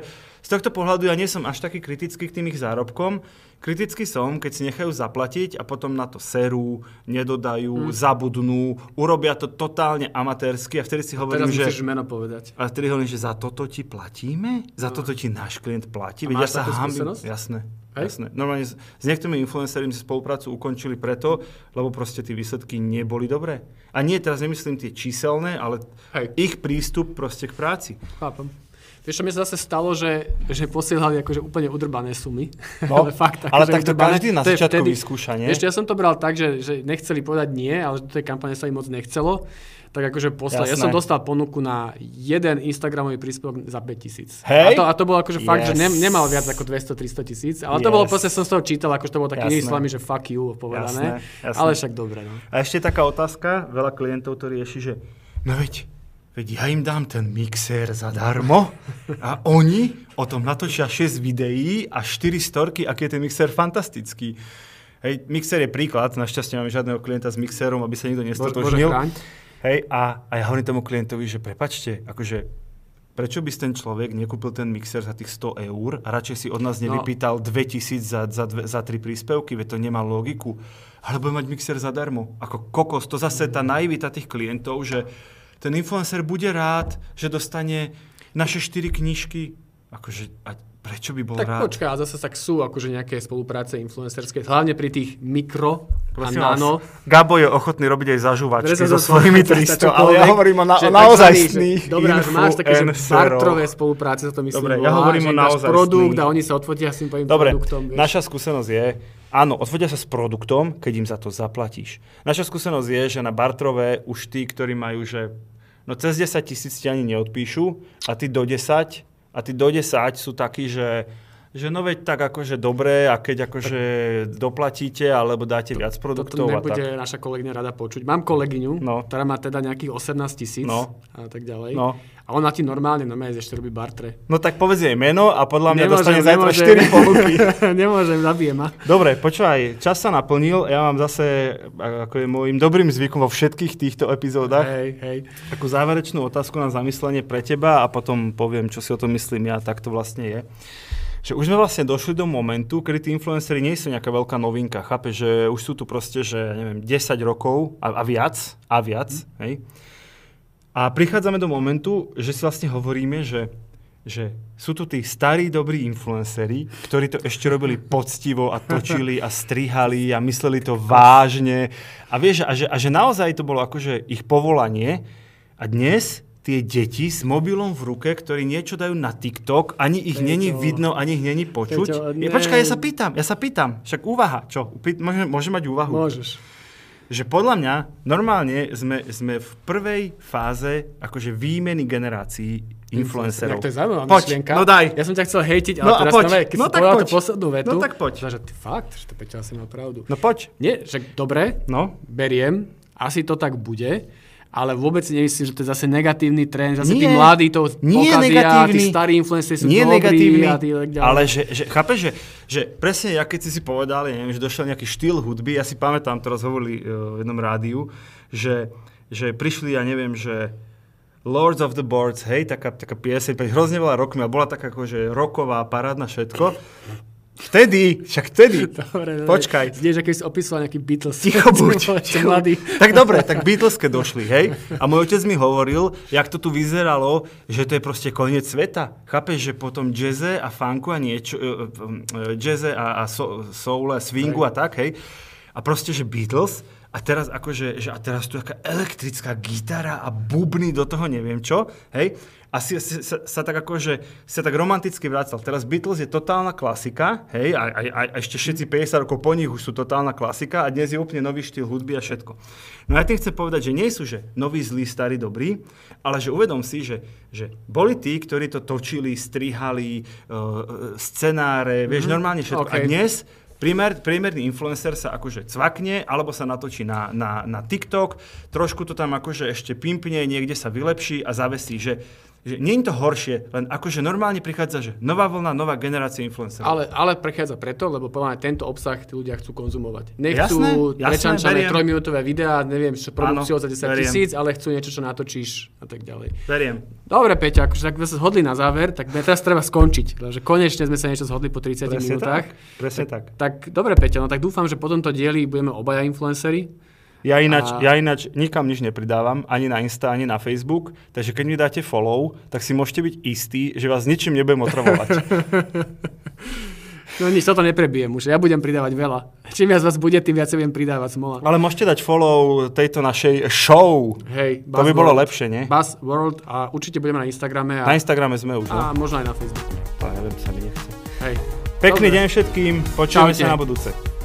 z 0.46 0.54
tohto 0.54 0.70
pohľadu 0.70 1.10
ja 1.10 1.18
nie 1.18 1.26
som 1.26 1.42
až 1.42 1.58
taký 1.58 1.82
kritický 1.82 2.30
k 2.30 2.38
tým 2.38 2.46
ich 2.46 2.62
zárobkom. 2.62 3.18
Kritický 3.58 4.06
som, 4.06 4.38
keď 4.38 4.52
si 4.54 4.62
nechajú 4.62 4.94
zaplatiť 4.94 5.58
a 5.58 5.66
potom 5.66 5.98
na 5.98 6.06
to 6.06 6.22
serú, 6.22 6.86
nedodajú, 7.10 7.90
zabudnú, 7.90 8.78
urobia 8.94 9.34
to 9.34 9.50
totálne 9.50 10.06
amatérsky 10.14 10.78
a 10.78 10.86
vtedy 10.86 11.02
si 11.02 11.14
hovorím, 11.18 11.50
Teraz 11.50 11.74
že... 11.74 11.82
meno 11.82 12.06
povedať. 12.06 12.54
A 12.54 12.70
vtedy 12.70 12.86
hovorím, 12.94 13.10
že 13.10 13.26
za 13.26 13.34
toto 13.34 13.66
ti 13.66 13.82
platíme? 13.82 14.62
Za 14.78 14.94
toto 14.94 15.10
ti 15.18 15.26
náš 15.26 15.58
klient 15.58 15.90
platí? 15.90 16.30
A 16.30 16.30
Veď 16.30 16.38
ja 16.38 16.46
máš 16.46 16.54
sa 16.54 16.62
takú 16.62 16.72
hambím. 16.78 17.10
Jasné. 17.26 17.58
Hej. 17.96 18.04
jasné. 18.06 18.26
Normálne 18.36 18.68
s, 18.68 18.78
s 18.78 19.04
niektorými 19.08 19.40
influencermi 19.42 19.90
si 19.90 20.04
spoluprácu 20.04 20.52
ukončili 20.52 20.94
preto, 20.94 21.42
lebo 21.72 21.88
proste 21.90 22.22
tie 22.22 22.36
výsledky 22.36 22.76
neboli 22.78 23.26
dobré. 23.26 23.66
A 23.96 24.04
nie, 24.04 24.20
teraz 24.20 24.44
nemyslím 24.44 24.76
tie 24.76 24.92
číselné, 24.92 25.56
ale 25.56 25.80
Hej. 26.12 26.36
ich 26.36 26.52
prístup 26.60 27.16
proste 27.16 27.48
k 27.48 27.56
práci. 27.56 27.92
Chápem. 28.20 28.52
Vieš, 29.06 29.14
čo 29.16 29.24
mi 29.24 29.30
sa 29.30 29.46
zase 29.46 29.54
stalo, 29.54 29.94
že, 29.94 30.34
že 30.50 30.66
posielali 30.66 31.22
akože 31.22 31.38
úplne 31.38 31.70
udrbané 31.70 32.10
sumy. 32.10 32.50
No, 32.84 32.98
ale 33.06 33.14
fakt, 33.14 33.46
ale 33.46 33.62
akože 33.62 33.70
tak 33.70 33.82
to 33.86 33.92
udrbané. 33.94 34.10
každý 34.18 34.28
na 34.34 34.42
začiatku 34.42 34.82
vyskúša, 34.82 35.32
nie? 35.38 35.46
Vieš, 35.46 35.62
ja 35.62 35.70
som 35.70 35.86
to 35.86 35.94
bral 35.94 36.18
tak, 36.18 36.34
že, 36.34 36.58
že 36.58 36.82
nechceli 36.82 37.22
povedať 37.22 37.54
nie, 37.54 37.70
ale 37.72 38.02
do 38.02 38.10
tej 38.10 38.26
kampane 38.26 38.58
sa 38.58 38.66
im 38.66 38.74
moc 38.74 38.90
nechcelo. 38.90 39.46
Tak 39.94 40.12
akože 40.12 40.28
poslali. 40.36 40.68
Ja 40.68 40.76
Jasné. 40.76 40.82
som 40.84 40.92
dostal 40.92 41.24
ponuku 41.24 41.64
na 41.64 41.96
jeden 42.02 42.60
Instagramový 42.60 43.16
príspevok 43.16 43.64
za 43.64 43.80
5000. 43.80 44.44
Hej. 44.44 44.76
A 44.76 44.76
to, 44.76 44.82
a 44.84 44.92
to 44.92 45.08
bolo 45.08 45.24
akože 45.24 45.40
fakt, 45.40 45.64
že 45.64 45.72
Yes. 45.72 45.80
ne, 45.80 45.88
nemal 45.96 46.28
viac 46.28 46.44
ako 46.44 46.68
200-300 46.68 47.24
tisíc. 47.24 47.56
Ale 47.64 47.80
to 47.80 47.88
bolo 47.88 48.04
Yes. 48.04 48.12
proste, 48.12 48.28
som 48.28 48.44
z 48.44 48.50
toho 48.52 48.60
čítal, 48.60 48.92
akože 48.92 49.08
to 49.08 49.20
bolo 49.22 49.32
také 49.32 49.48
inými 49.48 49.64
slovami, 49.64 49.88
že 49.88 49.96
fuck 49.96 50.28
you 50.28 50.52
povedané. 50.52 51.16
Jasné, 51.16 51.48
jasné. 51.48 51.56
Ale 51.56 51.70
však 51.72 51.92
dobre, 51.96 52.20
no. 52.28 52.34
A 52.52 52.60
ešte 52.60 52.76
taká 52.76 53.08
otázka, 53.08 53.72
veľa 53.72 53.96
klientov 53.96 54.36
to 54.36 54.52
rieši, 54.52 54.78
že 54.84 54.92
no 55.48 55.56
veď, 55.56 55.88
veď 56.36 56.46
ja 56.52 56.64
im 56.68 56.84
dám 56.84 57.08
ten 57.08 57.32
mixér 57.32 57.96
zadarmo 57.96 58.68
a 59.24 59.40
oni 59.48 59.96
o 60.20 60.24
tom 60.28 60.44
natočia 60.44 60.84
6 60.84 61.16
videí 61.24 61.88
a 61.88 62.04
4 62.04 62.36
storky, 62.36 62.84
aký 62.84 63.08
je 63.08 63.10
ten 63.16 63.22
mixér 63.24 63.48
fantastický. 63.48 64.36
Hej, 65.00 65.24
mixér 65.32 65.64
je 65.64 65.70
príklad, 65.72 66.12
našťastie 66.12 66.60
máme 66.60 66.68
žiadneho 66.68 67.00
klienta 67.00 67.32
s 67.32 67.40
mixérom, 67.40 67.80
aby 67.80 67.96
sa 67.96 68.12
nikto 68.12 68.24
nestotožnil. 68.24 68.92
Hej, 69.64 69.88
a, 69.88 70.28
a 70.28 70.32
ja 70.36 70.44
hovorím 70.52 70.68
tomu 70.68 70.82
klientovi, 70.84 71.24
že 71.24 71.40
prepačte, 71.40 72.04
akože 72.04 72.44
prečo 73.16 73.40
by 73.40 73.48
ten 73.48 73.72
človek 73.72 74.12
nekúpil 74.12 74.52
ten 74.52 74.68
mixer 74.68 75.00
za 75.00 75.16
tých 75.16 75.32
100 75.32 75.72
eur 75.72 76.04
a 76.04 76.08
radšej 76.12 76.36
si 76.36 76.48
od 76.52 76.60
nás 76.60 76.84
No. 76.84 76.92
nevypýtal 76.92 77.40
2000 77.40 78.04
za, 78.04 78.28
za, 78.28 78.44
dve, 78.44 78.68
za 78.68 78.84
tri 78.84 79.00
príspevky, 79.00 79.56
veď 79.56 79.72
to 79.72 79.76
nemá 79.80 80.04
logiku. 80.04 80.60
Ale 81.00 81.16
bude 81.16 81.32
mať 81.32 81.48
mixer 81.48 81.80
zadarmo. 81.80 82.36
Ako 82.44 82.68
kokos, 82.68 83.08
to 83.08 83.16
zase 83.16 83.48
tá 83.48 83.64
naivita 83.64 84.12
tých 84.12 84.28
klientov, 84.28 84.84
že 84.84 85.08
ten 85.58 85.72
influencer 85.74 86.20
bude 86.20 86.48
rád, 86.48 86.98
že 87.12 87.26
dostane 87.26 87.92
naše 88.32 88.58
4 88.58 88.90
knižky. 88.90 89.56
Akože, 89.88 90.28
a 90.42 90.52
prečo 90.82 91.10
by 91.10 91.22
bol 91.22 91.34
Tak 91.34 91.48
rád? 91.48 91.60
počkaj, 91.64 91.88
a 91.88 91.96
zase 91.96 92.14
tak 92.14 92.34
sú 92.34 92.60
akože 92.60 92.92
nejaké 92.92 93.18
spolupráce 93.18 93.74
influencerské, 93.76 94.42
hlavne 94.42 94.70
pri 94.72 94.86
tých 94.88 95.18
mikro 95.18 95.90
Prosím 96.12 96.38
a 96.38 96.54
vás, 96.54 96.54
nano. 96.54 96.78
Gabo 97.02 97.36
je 97.36 97.48
ochotný 97.48 97.86
robiť 97.86 98.14
aj 98.14 98.20
zažúvačky 98.22 98.86
so 98.86 98.94
svojimi 98.94 99.42
to- 99.42 99.50
to- 99.50 99.82
300, 99.82 99.90
ale 99.90 100.14
ja 100.14 100.24
hovorím 100.24 100.62
o, 100.62 100.64
na, 100.64 100.78
o 100.78 100.86
naozajstných 100.86 101.80
že- 101.80 101.90
Dobré, 101.90 102.14
že 102.14 102.30
máš 102.30 102.54
také, 102.54 102.72
že 102.72 102.86
bartrové 103.08 103.66
spolupráce, 103.66 104.26
sa 104.26 104.32
to 104.32 104.42
myslím 104.42 104.62
Dobre, 104.62 104.78
ja 104.78 104.90
hovorím 104.92 105.26
o 105.26 105.34
naozajstných. 105.34 105.66
produkt 105.66 106.16
a 106.16 106.24
oni 106.24 106.40
sa 106.40 106.54
odfotia 106.54 106.88
s 106.88 106.98
tým 106.98 107.08
tvojim 107.08 107.26
Dobre, 107.26 107.50
produktom. 107.50 107.82
vieš. 107.88 107.98
naša 107.98 108.20
skúsenosť 108.22 108.68
je, 108.68 108.86
áno, 109.36 109.60
odfotia 109.60 109.92
sa 109.92 110.00
s 110.00 110.08
produktom, 110.08 110.80
keď 110.80 110.92
im 110.96 111.06
za 111.06 111.20
to 111.20 111.28
zaplatíš. 111.28 112.00
Naša 112.24 112.48
skúsenosť 112.48 112.88
je, 112.88 113.02
že 113.18 113.20
na 113.20 113.36
Bartrové 113.36 114.00
už 114.08 114.32
tí, 114.32 114.48
ktorí 114.48 114.72
majú, 114.72 115.04
že 115.04 115.36
no 115.84 115.92
cez 115.92 116.16
10 116.16 116.40
tisíc 116.40 116.80
ti 116.80 116.88
ani 116.88 117.04
neodpíšu 117.04 117.64
a 118.08 118.16
tí 118.16 118.32
do 118.32 118.48
10 118.48 119.04
a 119.36 119.38
tí 119.44 119.52
do 119.52 119.68
10 119.68 119.84
sú 120.16 120.32
takí, 120.32 120.72
že 120.72 121.04
že 121.52 121.68
no 121.68 121.80
veď 121.80 121.98
tak 122.02 122.20
akože 122.24 122.56
dobre 122.56 123.04
a 123.04 123.16
keď 123.16 123.46
akože 123.46 123.80
doplatíte 124.32 125.06
alebo 125.06 125.44
dáte 125.44 125.72
viac 125.72 125.92
Toto 125.92 126.04
produktov 126.04 126.44
a 126.46 126.58
nebude 126.58 126.82
tak. 126.86 126.96
naša 126.96 127.18
kolegyňa 127.18 127.52
rada 127.54 127.70
počuť. 127.70 128.02
Mám 128.02 128.22
kolegyňu, 128.22 128.72
No. 128.78 129.02
ktorá 129.02 129.22
má 129.22 129.36
teda 129.36 129.60
nejakých 129.60 129.90
18 129.90 130.14
tisíc 130.34 130.64
No. 130.64 131.00
a 131.12 131.26
tak 131.26 131.42
ďalej. 131.42 131.72
No. 131.72 131.96
A 132.26 132.34
ona 132.34 132.50
ti 132.50 132.60
normálne, 132.60 133.06
normálne 133.06 133.32
ešte 133.32 133.54
robí 133.54 133.70
bartre. 133.70 134.18
No 134.26 134.36
tak 134.36 134.58
povedz 134.58 134.82
jej 134.82 134.92
meno 134.92 135.30
a 135.30 135.46
podľa 135.46 135.72
mňa 135.72 135.86
dostane 135.86 136.20
zajtra 136.20 136.50
4 136.50 136.90
ponuky. 136.90 137.34
nemôžem, 137.78 138.18
zabije 138.18 138.50
ma. 138.50 138.74
Dobre, 138.82 139.14
počúvaj, 139.14 139.78
čas 139.78 139.94
sa 139.96 140.10
naplnil. 140.10 140.66
Ja 140.66 140.82
mám 140.82 140.98
zase, 140.98 141.54
a- 141.72 142.04
ako 142.04 142.14
je 142.16 142.26
môjim 142.26 142.58
dobrým 142.58 142.90
zvykom 142.90 143.22
vo 143.22 143.30
všetkých 143.30 143.78
týchto 143.78 144.10
epizódach, 144.10 144.66
Hej, 144.66 144.88
hej. 144.98 145.18
takú 145.48 145.66
záverečnú 145.66 146.18
otázku 146.20 146.58
na 146.58 146.66
zamyslenie 146.66 147.22
pre 147.22 147.40
teba 147.40 147.80
a 147.80 147.86
potom 147.86 148.34
poviem, 148.34 148.66
čo 148.66 148.82
si 148.82 148.90
o 148.90 148.98
tom 148.98 149.14
myslím 149.14 149.46
ja, 149.46 149.62
tak 149.62 149.78
to 149.78 149.88
vlastne 149.88 150.26
je. 150.26 150.40
Že 151.26 151.34
už 151.34 151.50
sme 151.50 151.58
vlastne 151.58 151.82
došli 151.82 152.14
do 152.14 152.22
momentu, 152.22 152.78
kedy 152.78 152.98
tí 153.02 153.08
influenceri 153.10 153.58
nie 153.58 153.74
sú 153.74 153.90
nejaká 153.90 154.14
veľká 154.14 154.38
novinka. 154.38 154.86
Chápe, 154.86 155.10
že 155.10 155.50
už 155.50 155.58
sú 155.58 155.72
tu 155.74 155.82
proste, 155.82 156.22
že 156.22 156.38
ja 156.38 156.54
neviem, 156.54 156.78
10 156.78 156.86
rokov 157.26 157.74
a, 157.82 157.98
a 157.98 158.02
viac, 158.06 158.38
a 158.70 158.78
viac, 158.78 159.10
hej. 159.42 159.58
A 160.70 160.86
prichádzame 160.86 161.42
do 161.42 161.50
momentu, 161.50 162.14
že 162.14 162.30
si 162.30 162.46
vlastne 162.46 162.70
hovoríme, 162.70 163.26
že, 163.26 163.50
že 164.06 164.38
sú 164.54 164.70
tu 164.70 164.86
tí 164.86 165.02
starí, 165.02 165.50
dobrí 165.50 165.82
influenceri, 165.82 166.70
ktorí 166.86 167.10
to 167.10 167.18
ešte 167.18 167.50
robili 167.50 167.74
poctivo 167.74 168.54
a 168.54 168.62
točili 168.62 169.18
a 169.18 169.26
strihali 169.26 170.14
a 170.14 170.22
mysleli 170.22 170.62
to 170.62 170.78
vážne. 170.78 171.74
A 172.06 172.22
vieš, 172.22 172.46
a 172.46 172.54
že, 172.54 172.70
a 172.70 172.76
že 172.78 172.86
naozaj 172.86 173.34
to 173.34 173.42
bolo 173.42 173.66
akože 173.66 174.06
ich 174.06 174.22
povolanie. 174.22 175.02
A 175.58 175.66
dnes 175.66 176.25
tie 176.46 176.62
deti 176.62 177.10
s 177.10 177.20
mobilom 177.20 177.74
v 177.74 177.82
ruke, 177.84 178.06
ktorí 178.08 178.46
niečo 178.46 178.74
dajú 178.74 178.94
na 178.94 179.10
TikTok, 179.10 179.74
ani 179.76 179.98
ich 179.98 180.14
Peťo. 180.16 180.28
není 180.28 180.54
vidno, 180.54 180.94
ani 180.94 181.18
ich 181.18 181.24
není 181.24 181.42
počuť. 181.42 181.88
Peťo, 181.90 182.14
ja, 182.14 182.30
počkaj, 182.30 182.56
ja 182.56 182.68
sa 182.68 182.78
pýtam, 182.78 183.10
ja 183.12 183.24
sa 183.24 183.34
pýtam. 183.34 183.82
Však 183.82 184.00
úvaha, 184.00 184.46
čo? 184.46 184.70
Upý- 184.70 184.94
Môže, 184.96 185.26
môže 185.26 185.50
mať 185.50 185.64
úvahu? 185.66 185.90
Môžeš. 185.92 186.38
že 187.06 187.22
podľa 187.22 187.54
mňa 187.56 187.74
normálne 188.04 188.70
sme, 188.72 188.98
sme 189.06 189.38
v 189.38 189.50
prvej 189.62 190.02
fáze 190.16 190.90
akože 190.98 191.30
výmeny 191.30 191.82
generácií 191.82 192.62
influencerov. 192.88 193.58
Tak 193.58 193.62
to 193.62 193.70
je 193.70 193.76
zaujímavá 193.76 194.04
Poď, 194.06 194.22
myšlienka. 194.24 194.52
no 194.52 194.62
daj. 194.64 194.84
Ja 194.90 195.02
som 195.02 195.14
ťa 195.14 195.24
chcel 195.24 195.42
hejtiť, 195.44 195.76
ale 195.76 195.86
No 195.86 195.94
teraz 195.96 196.12
poď. 196.12 196.24
nové, 196.24 196.40
keď 196.44 196.56
No 196.56 196.64
si 196.64 196.70
povedal 196.72 196.94
tú 196.96 197.06
poslednú 197.08 197.48
vetu, 197.52 197.68
No 197.68 197.74
tak 197.76 197.92
poď. 197.94 198.12
Že 198.24 198.38
ty 198.40 198.52
fakt, 198.52 198.90
že 198.92 199.04
to 199.04 199.14
Peťo 199.14 199.36
asi 199.36 199.52
má 199.52 199.66
pravdu. 199.66 200.02
No 200.04 200.14
poď. 200.16 200.50
Nie, 200.56 200.82
že 200.82 200.98
dobre, 201.12 201.62
No. 201.66 201.94
beriem, 202.04 202.66
asi 202.92 203.22
to 203.22 203.34
tak 203.34 203.54
bude, 203.54 204.06
ale 204.56 204.72
vôbec 204.72 205.04
si 205.04 205.12
nemyslím, 205.12 205.52
že 205.52 205.52
to 205.52 205.60
je 205.60 205.68
zase 205.68 205.84
negatívny 205.84 206.48
trend, 206.48 206.80
zase 206.80 206.96
tí 206.96 207.04
Nie. 207.04 207.12
mladí 207.12 207.52
to 207.52 207.68
Nie 207.84 208.16
pokazia, 208.16 208.64
tí 208.72 208.80
starí 208.88 209.12
influenceri 209.20 209.56
sú 209.60 209.68
Nie 209.68 209.84
dobrí 209.84 210.00
negatívny, 210.00 210.46
a 210.48 210.56
tí 210.56 210.72
tak 210.72 210.88
ďalej. 210.96 211.04
ale 211.04 211.20
že, 211.28 211.42
že 211.52 211.62
chápeš, 211.68 211.98
že, 212.00 212.10
že 212.48 212.60
presne 212.64 213.20
ja 213.20 213.28
keď 213.28 213.40
si 213.44 213.50
si 213.52 213.60
povedal, 213.60 214.08
neviem, 214.08 214.32
že 214.32 214.40
došiel 214.40 214.72
nejaký 214.72 214.88
štýl 214.88 215.20
hudby, 215.20 215.60
ja 215.60 215.64
si 215.68 215.76
pamätám, 215.76 216.24
teraz 216.24 216.40
hovorili 216.40 216.80
uh, 216.80 217.20
v 217.20 217.28
jednom 217.28 217.36
rádiu, 217.36 217.92
že, 218.32 218.72
že 219.12 219.36
prišli, 219.36 219.76
ja 219.76 219.84
neviem, 219.84 220.16
že 220.16 220.56
Lords 221.26 221.60
of 221.60 221.76
the 221.76 221.84
Boards, 221.84 222.24
hej, 222.24 222.48
taká, 222.48 222.72
taká 222.72 222.96
pieseň, 222.96 223.36
hrozne 223.52 223.76
veľa 223.76 223.98
rokmi 223.98 224.24
a 224.24 224.30
bola 224.30 224.48
taká 224.48 224.72
akože 224.72 225.12
roková, 225.12 225.60
parádna 225.68 226.08
všetko. 226.08 226.56
Vtedy, 227.36 228.00
však 228.00 228.24
vtedy. 228.32 228.58
Dobre, 228.80 229.20
dobre. 229.20 229.28
Počkaj. 229.28 229.76
Zdieš, 229.76 230.00
aký 230.00 230.12
si 230.16 230.24
opísal 230.24 230.64
nejaký 230.64 230.80
Beatles. 230.80 231.20
Ticho 231.20 231.52
buď. 231.60 232.00
Mladý. 232.24 232.56
Tak 232.56 232.96
dobre, 232.96 233.20
tak 233.20 233.44
Beatles 233.44 233.76
keď 233.76 233.90
došli, 233.92 234.24
hej? 234.24 234.44
A 234.80 234.88
môj 234.88 235.04
otec 235.04 235.20
mi 235.28 235.36
hovoril, 235.36 235.92
jak 236.08 236.32
to 236.32 236.40
tu 236.40 236.48
vyzeralo, 236.48 237.28
že 237.46 237.68
to 237.68 237.76
je 237.76 237.82
proste 237.84 238.08
koniec 238.08 238.48
sveta. 238.48 238.96
Chápeš, 239.04 239.52
že 239.52 239.52
potom 239.52 239.92
jazze 239.92 240.40
a 240.40 240.48
funku 240.48 240.96
a 240.96 240.98
niečo, 240.98 241.36
uh, 241.36 241.68
uh, 241.68 242.32
jazze 242.40 242.72
a, 242.72 243.04
a 243.04 243.10
so, 243.10 243.44
soul 243.52 243.92
a 243.92 244.00
swingu 244.00 244.40
a 244.40 244.50
tak, 244.50 244.80
hej? 244.80 244.96
A 245.52 245.60
proste, 245.60 245.92
že 245.92 246.08
Beatles 246.08 246.64
a 246.96 246.98
teraz 247.04 247.28
akože, 247.28 247.76
že 247.76 247.92
a 247.92 248.00
teraz 248.00 248.24
tu 248.24 248.40
taká 248.40 248.56
elektrická 248.64 249.36
gitara 249.36 250.00
a 250.00 250.08
bubny 250.08 250.72
do 250.72 250.88
toho 250.88 251.04
neviem 251.04 251.44
čo, 251.44 251.68
hej? 251.92 252.16
A 252.56 252.60
si, 252.64 252.80
si, 252.80 253.04
sa, 253.04 253.20
sa 253.28 253.44
tak 253.44 253.60
akože, 253.60 254.00
sa 254.24 254.40
tak 254.40 254.56
romanticky 254.56 255.12
vracal. 255.12 255.36
Teraz 255.44 255.68
Beatles 255.68 256.00
je 256.00 256.08
totálna 256.08 256.56
klasika, 256.56 257.28
hej, 257.36 257.52
a, 257.52 257.68
a, 257.68 257.80
a, 257.84 258.00
a 258.08 258.16
ešte 258.16 258.40
všetci 258.40 258.64
50 258.64 259.04
rokov 259.04 259.20
po 259.20 259.36
nich 259.36 259.52
už 259.52 259.60
sú 259.60 259.76
totálna 259.76 260.16
klasika 260.16 260.64
a 260.64 260.72
dnes 260.72 260.88
je 260.88 260.96
úplne 260.96 261.20
nový 261.20 261.44
štýl 261.44 261.68
hudby 261.68 262.00
a 262.00 262.00
všetko. 262.00 262.32
No 262.88 262.96
ja 262.96 263.04
tým 263.04 263.20
chcem 263.20 263.36
povedať, 263.36 263.68
že 263.68 263.76
nie 263.76 263.92
sú, 263.92 264.08
že 264.08 264.24
noví, 264.32 264.64
zlí, 264.64 264.88
starí, 264.88 265.20
dobrí, 265.20 265.60
ale 266.00 266.16
že 266.16 266.32
uvedom 266.32 266.64
si, 266.64 266.80
že, 266.80 267.04
že 267.28 267.52
boli 267.68 267.92
tí, 268.00 268.16
ktorí 268.16 268.48
to 268.48 268.64
točili, 268.64 269.12
strihali, 269.12 270.00
uh, 270.32 270.96
scenáre, 270.96 271.84
vieš, 271.84 272.08
normálne 272.08 272.40
všetko. 272.40 272.72
A 272.72 272.80
OK. 272.80 272.88
dnes 272.88 273.28
Priemer, 273.56 273.96
priemerný 274.04 274.44
influencer 274.44 274.92
sa 275.00 275.16
akože 275.16 275.48
cvakne, 275.48 276.04
alebo 276.04 276.28
sa 276.28 276.44
natočí 276.44 276.84
na, 276.84 277.08
na, 277.16 277.48
na 277.48 277.64
TikTok, 277.64 278.20
trošku 278.52 278.84
to 278.84 278.92
tam 278.92 279.16
akože 279.16 279.48
ešte 279.48 279.72
pimpne, 279.72 280.28
niekde 280.28 280.52
sa 280.52 280.68
vylepší 280.68 281.24
a 281.24 281.32
zavesí, 281.32 281.80
že, 281.80 282.04
že 282.46 282.62
nie 282.62 282.78
je 282.78 282.86
to 282.86 282.94
horšie, 282.94 283.50
len 283.50 283.66
akože 283.66 284.06
normálne 284.06 284.38
prichádza, 284.38 284.78
že 284.78 284.92
nová 285.02 285.26
vlna, 285.26 285.50
nová 285.50 285.74
generácia 285.74 286.22
influencerov. 286.22 286.62
Ale, 286.62 286.82
ale 286.94 287.18
prechádza 287.18 287.58
preto, 287.58 287.90
lebo 287.90 288.06
podľa 288.06 288.32
mňa 288.32 288.38
tento 288.38 288.64
obsah 288.70 289.02
tí 289.02 289.18
ľudia 289.18 289.34
chcú 289.42 289.50
konzumovať. 289.50 290.14
Nechcú 290.14 290.94
prečančané 290.94 291.66
trojminútové 291.66 292.22
videá, 292.22 292.62
neviem, 292.62 292.94
čo 292.94 293.10
produkciou 293.10 293.58
za 293.58 293.66
10 293.66 293.90
beriem. 293.90 293.98
tisíc, 294.06 294.30
ale 294.30 294.54
chcú 294.54 294.70
niečo, 294.70 294.94
čo 294.94 295.02
natočíš 295.02 295.74
a 295.82 295.90
tak 295.90 296.06
ďalej. 296.06 296.30
Beriem. 296.46 296.86
Dobre, 297.02 297.34
Peťa, 297.34 297.66
akože 297.66 297.82
tak 297.82 297.98
sme 297.98 298.06
sa 298.06 298.14
zhodli 298.22 298.46
na 298.46 298.54
záver, 298.54 298.94
tak 298.94 299.10
teraz 299.10 299.42
treba 299.42 299.58
skončiť, 299.58 300.22
lebo 300.22 300.30
konečne 300.46 300.86
sme 300.86 300.94
sa 300.94 301.10
niečo 301.10 301.26
zhodli 301.26 301.50
po 301.50 301.58
30 301.58 301.90
Presne 301.90 301.98
minútach. 302.14 302.46
tak. 302.46 302.78
Presne 302.78 303.04
tak. 303.10 303.22
Tak 303.34 303.52
dobre, 303.74 303.98
Peťa, 303.98 304.22
no 304.22 304.30
tak 304.30 304.38
dúfam, 304.38 304.70
že 304.70 304.78
po 304.78 304.86
tomto 304.86 305.10
dieli 305.10 305.50
budeme 305.50 305.74
obaja 305.74 306.06
influenceri. 306.06 306.85
Ja 307.22 307.40
ináč, 307.40 307.70
A- 307.70 307.80
ja 307.80 307.92
ináč 307.94 308.28
nikam 308.32 308.66
nič 308.66 308.80
nepridávam, 308.80 309.44
ani 309.46 309.66
na 309.66 309.80
Insta, 309.80 310.10
ani 310.10 310.24
na 310.24 310.36
Facebook, 310.36 310.92
takže 311.10 311.32
keď 311.32 311.44
mi 311.44 311.56
dáte 311.56 311.80
follow, 311.80 312.36
tak 312.48 312.60
si 312.60 312.72
môžete 312.72 313.00
byť 313.02 313.14
istí, 313.22 313.62
že 313.74 313.86
vás 313.86 314.04
ničím 314.04 314.34
nebudem 314.34 314.62
otravovať. 314.62 315.08
No 317.16 317.32
nič, 317.32 317.48
toto 317.48 317.64
neprebijem 317.64 318.12
už. 318.12 318.28
Ja 318.28 318.36
budem 318.36 318.60
pridávať 318.60 318.92
veľa. 318.92 319.32
Čím 319.48 319.72
viac 319.72 319.80
vás 319.80 319.96
bude, 319.96 320.20
tým 320.20 320.36
viac 320.36 320.52
budem 320.52 320.68
pridávať 320.68 321.16
smola. 321.16 321.40
Ale 321.40 321.56
môžete 321.56 321.88
dať 321.88 322.04
follow 322.04 322.68
tejto 322.68 323.00
našej 323.00 323.48
show. 323.48 324.20
Hej, 324.28 324.68
To 324.68 324.84
by 324.84 324.92
bolo 324.92 325.16
lepšie, 325.16 325.48
nie? 325.48 325.64
Buzz 325.64 325.96
World 326.04 326.44
a 326.44 326.68
určite 326.68 327.00
budeme 327.00 327.24
na 327.24 327.26
Instagrame 327.26 327.80
a, 327.80 327.88
Na 327.88 327.96
Instagrame 327.96 328.36
sme 328.36 328.60
už, 328.60 328.68
a 328.68 328.92
no? 328.92 329.00
možno 329.00 329.24
aj 329.24 329.32
na 329.32 329.34
Facebooku. 329.34 329.72
To 329.96 330.04
neviem, 330.12 330.34
sa 330.36 330.50
mi 330.52 330.60
nechce. 330.60 330.88
Hej. 331.24 331.34
Pekný 331.80 332.08
Dobre. 332.08 332.16
deň 332.20 332.24
všetkým, 332.28 332.74
počujeme 333.00 333.32
Čaute. 333.32 333.40
sa 333.40 333.48
na 333.48 333.56
budúce. 333.56 334.15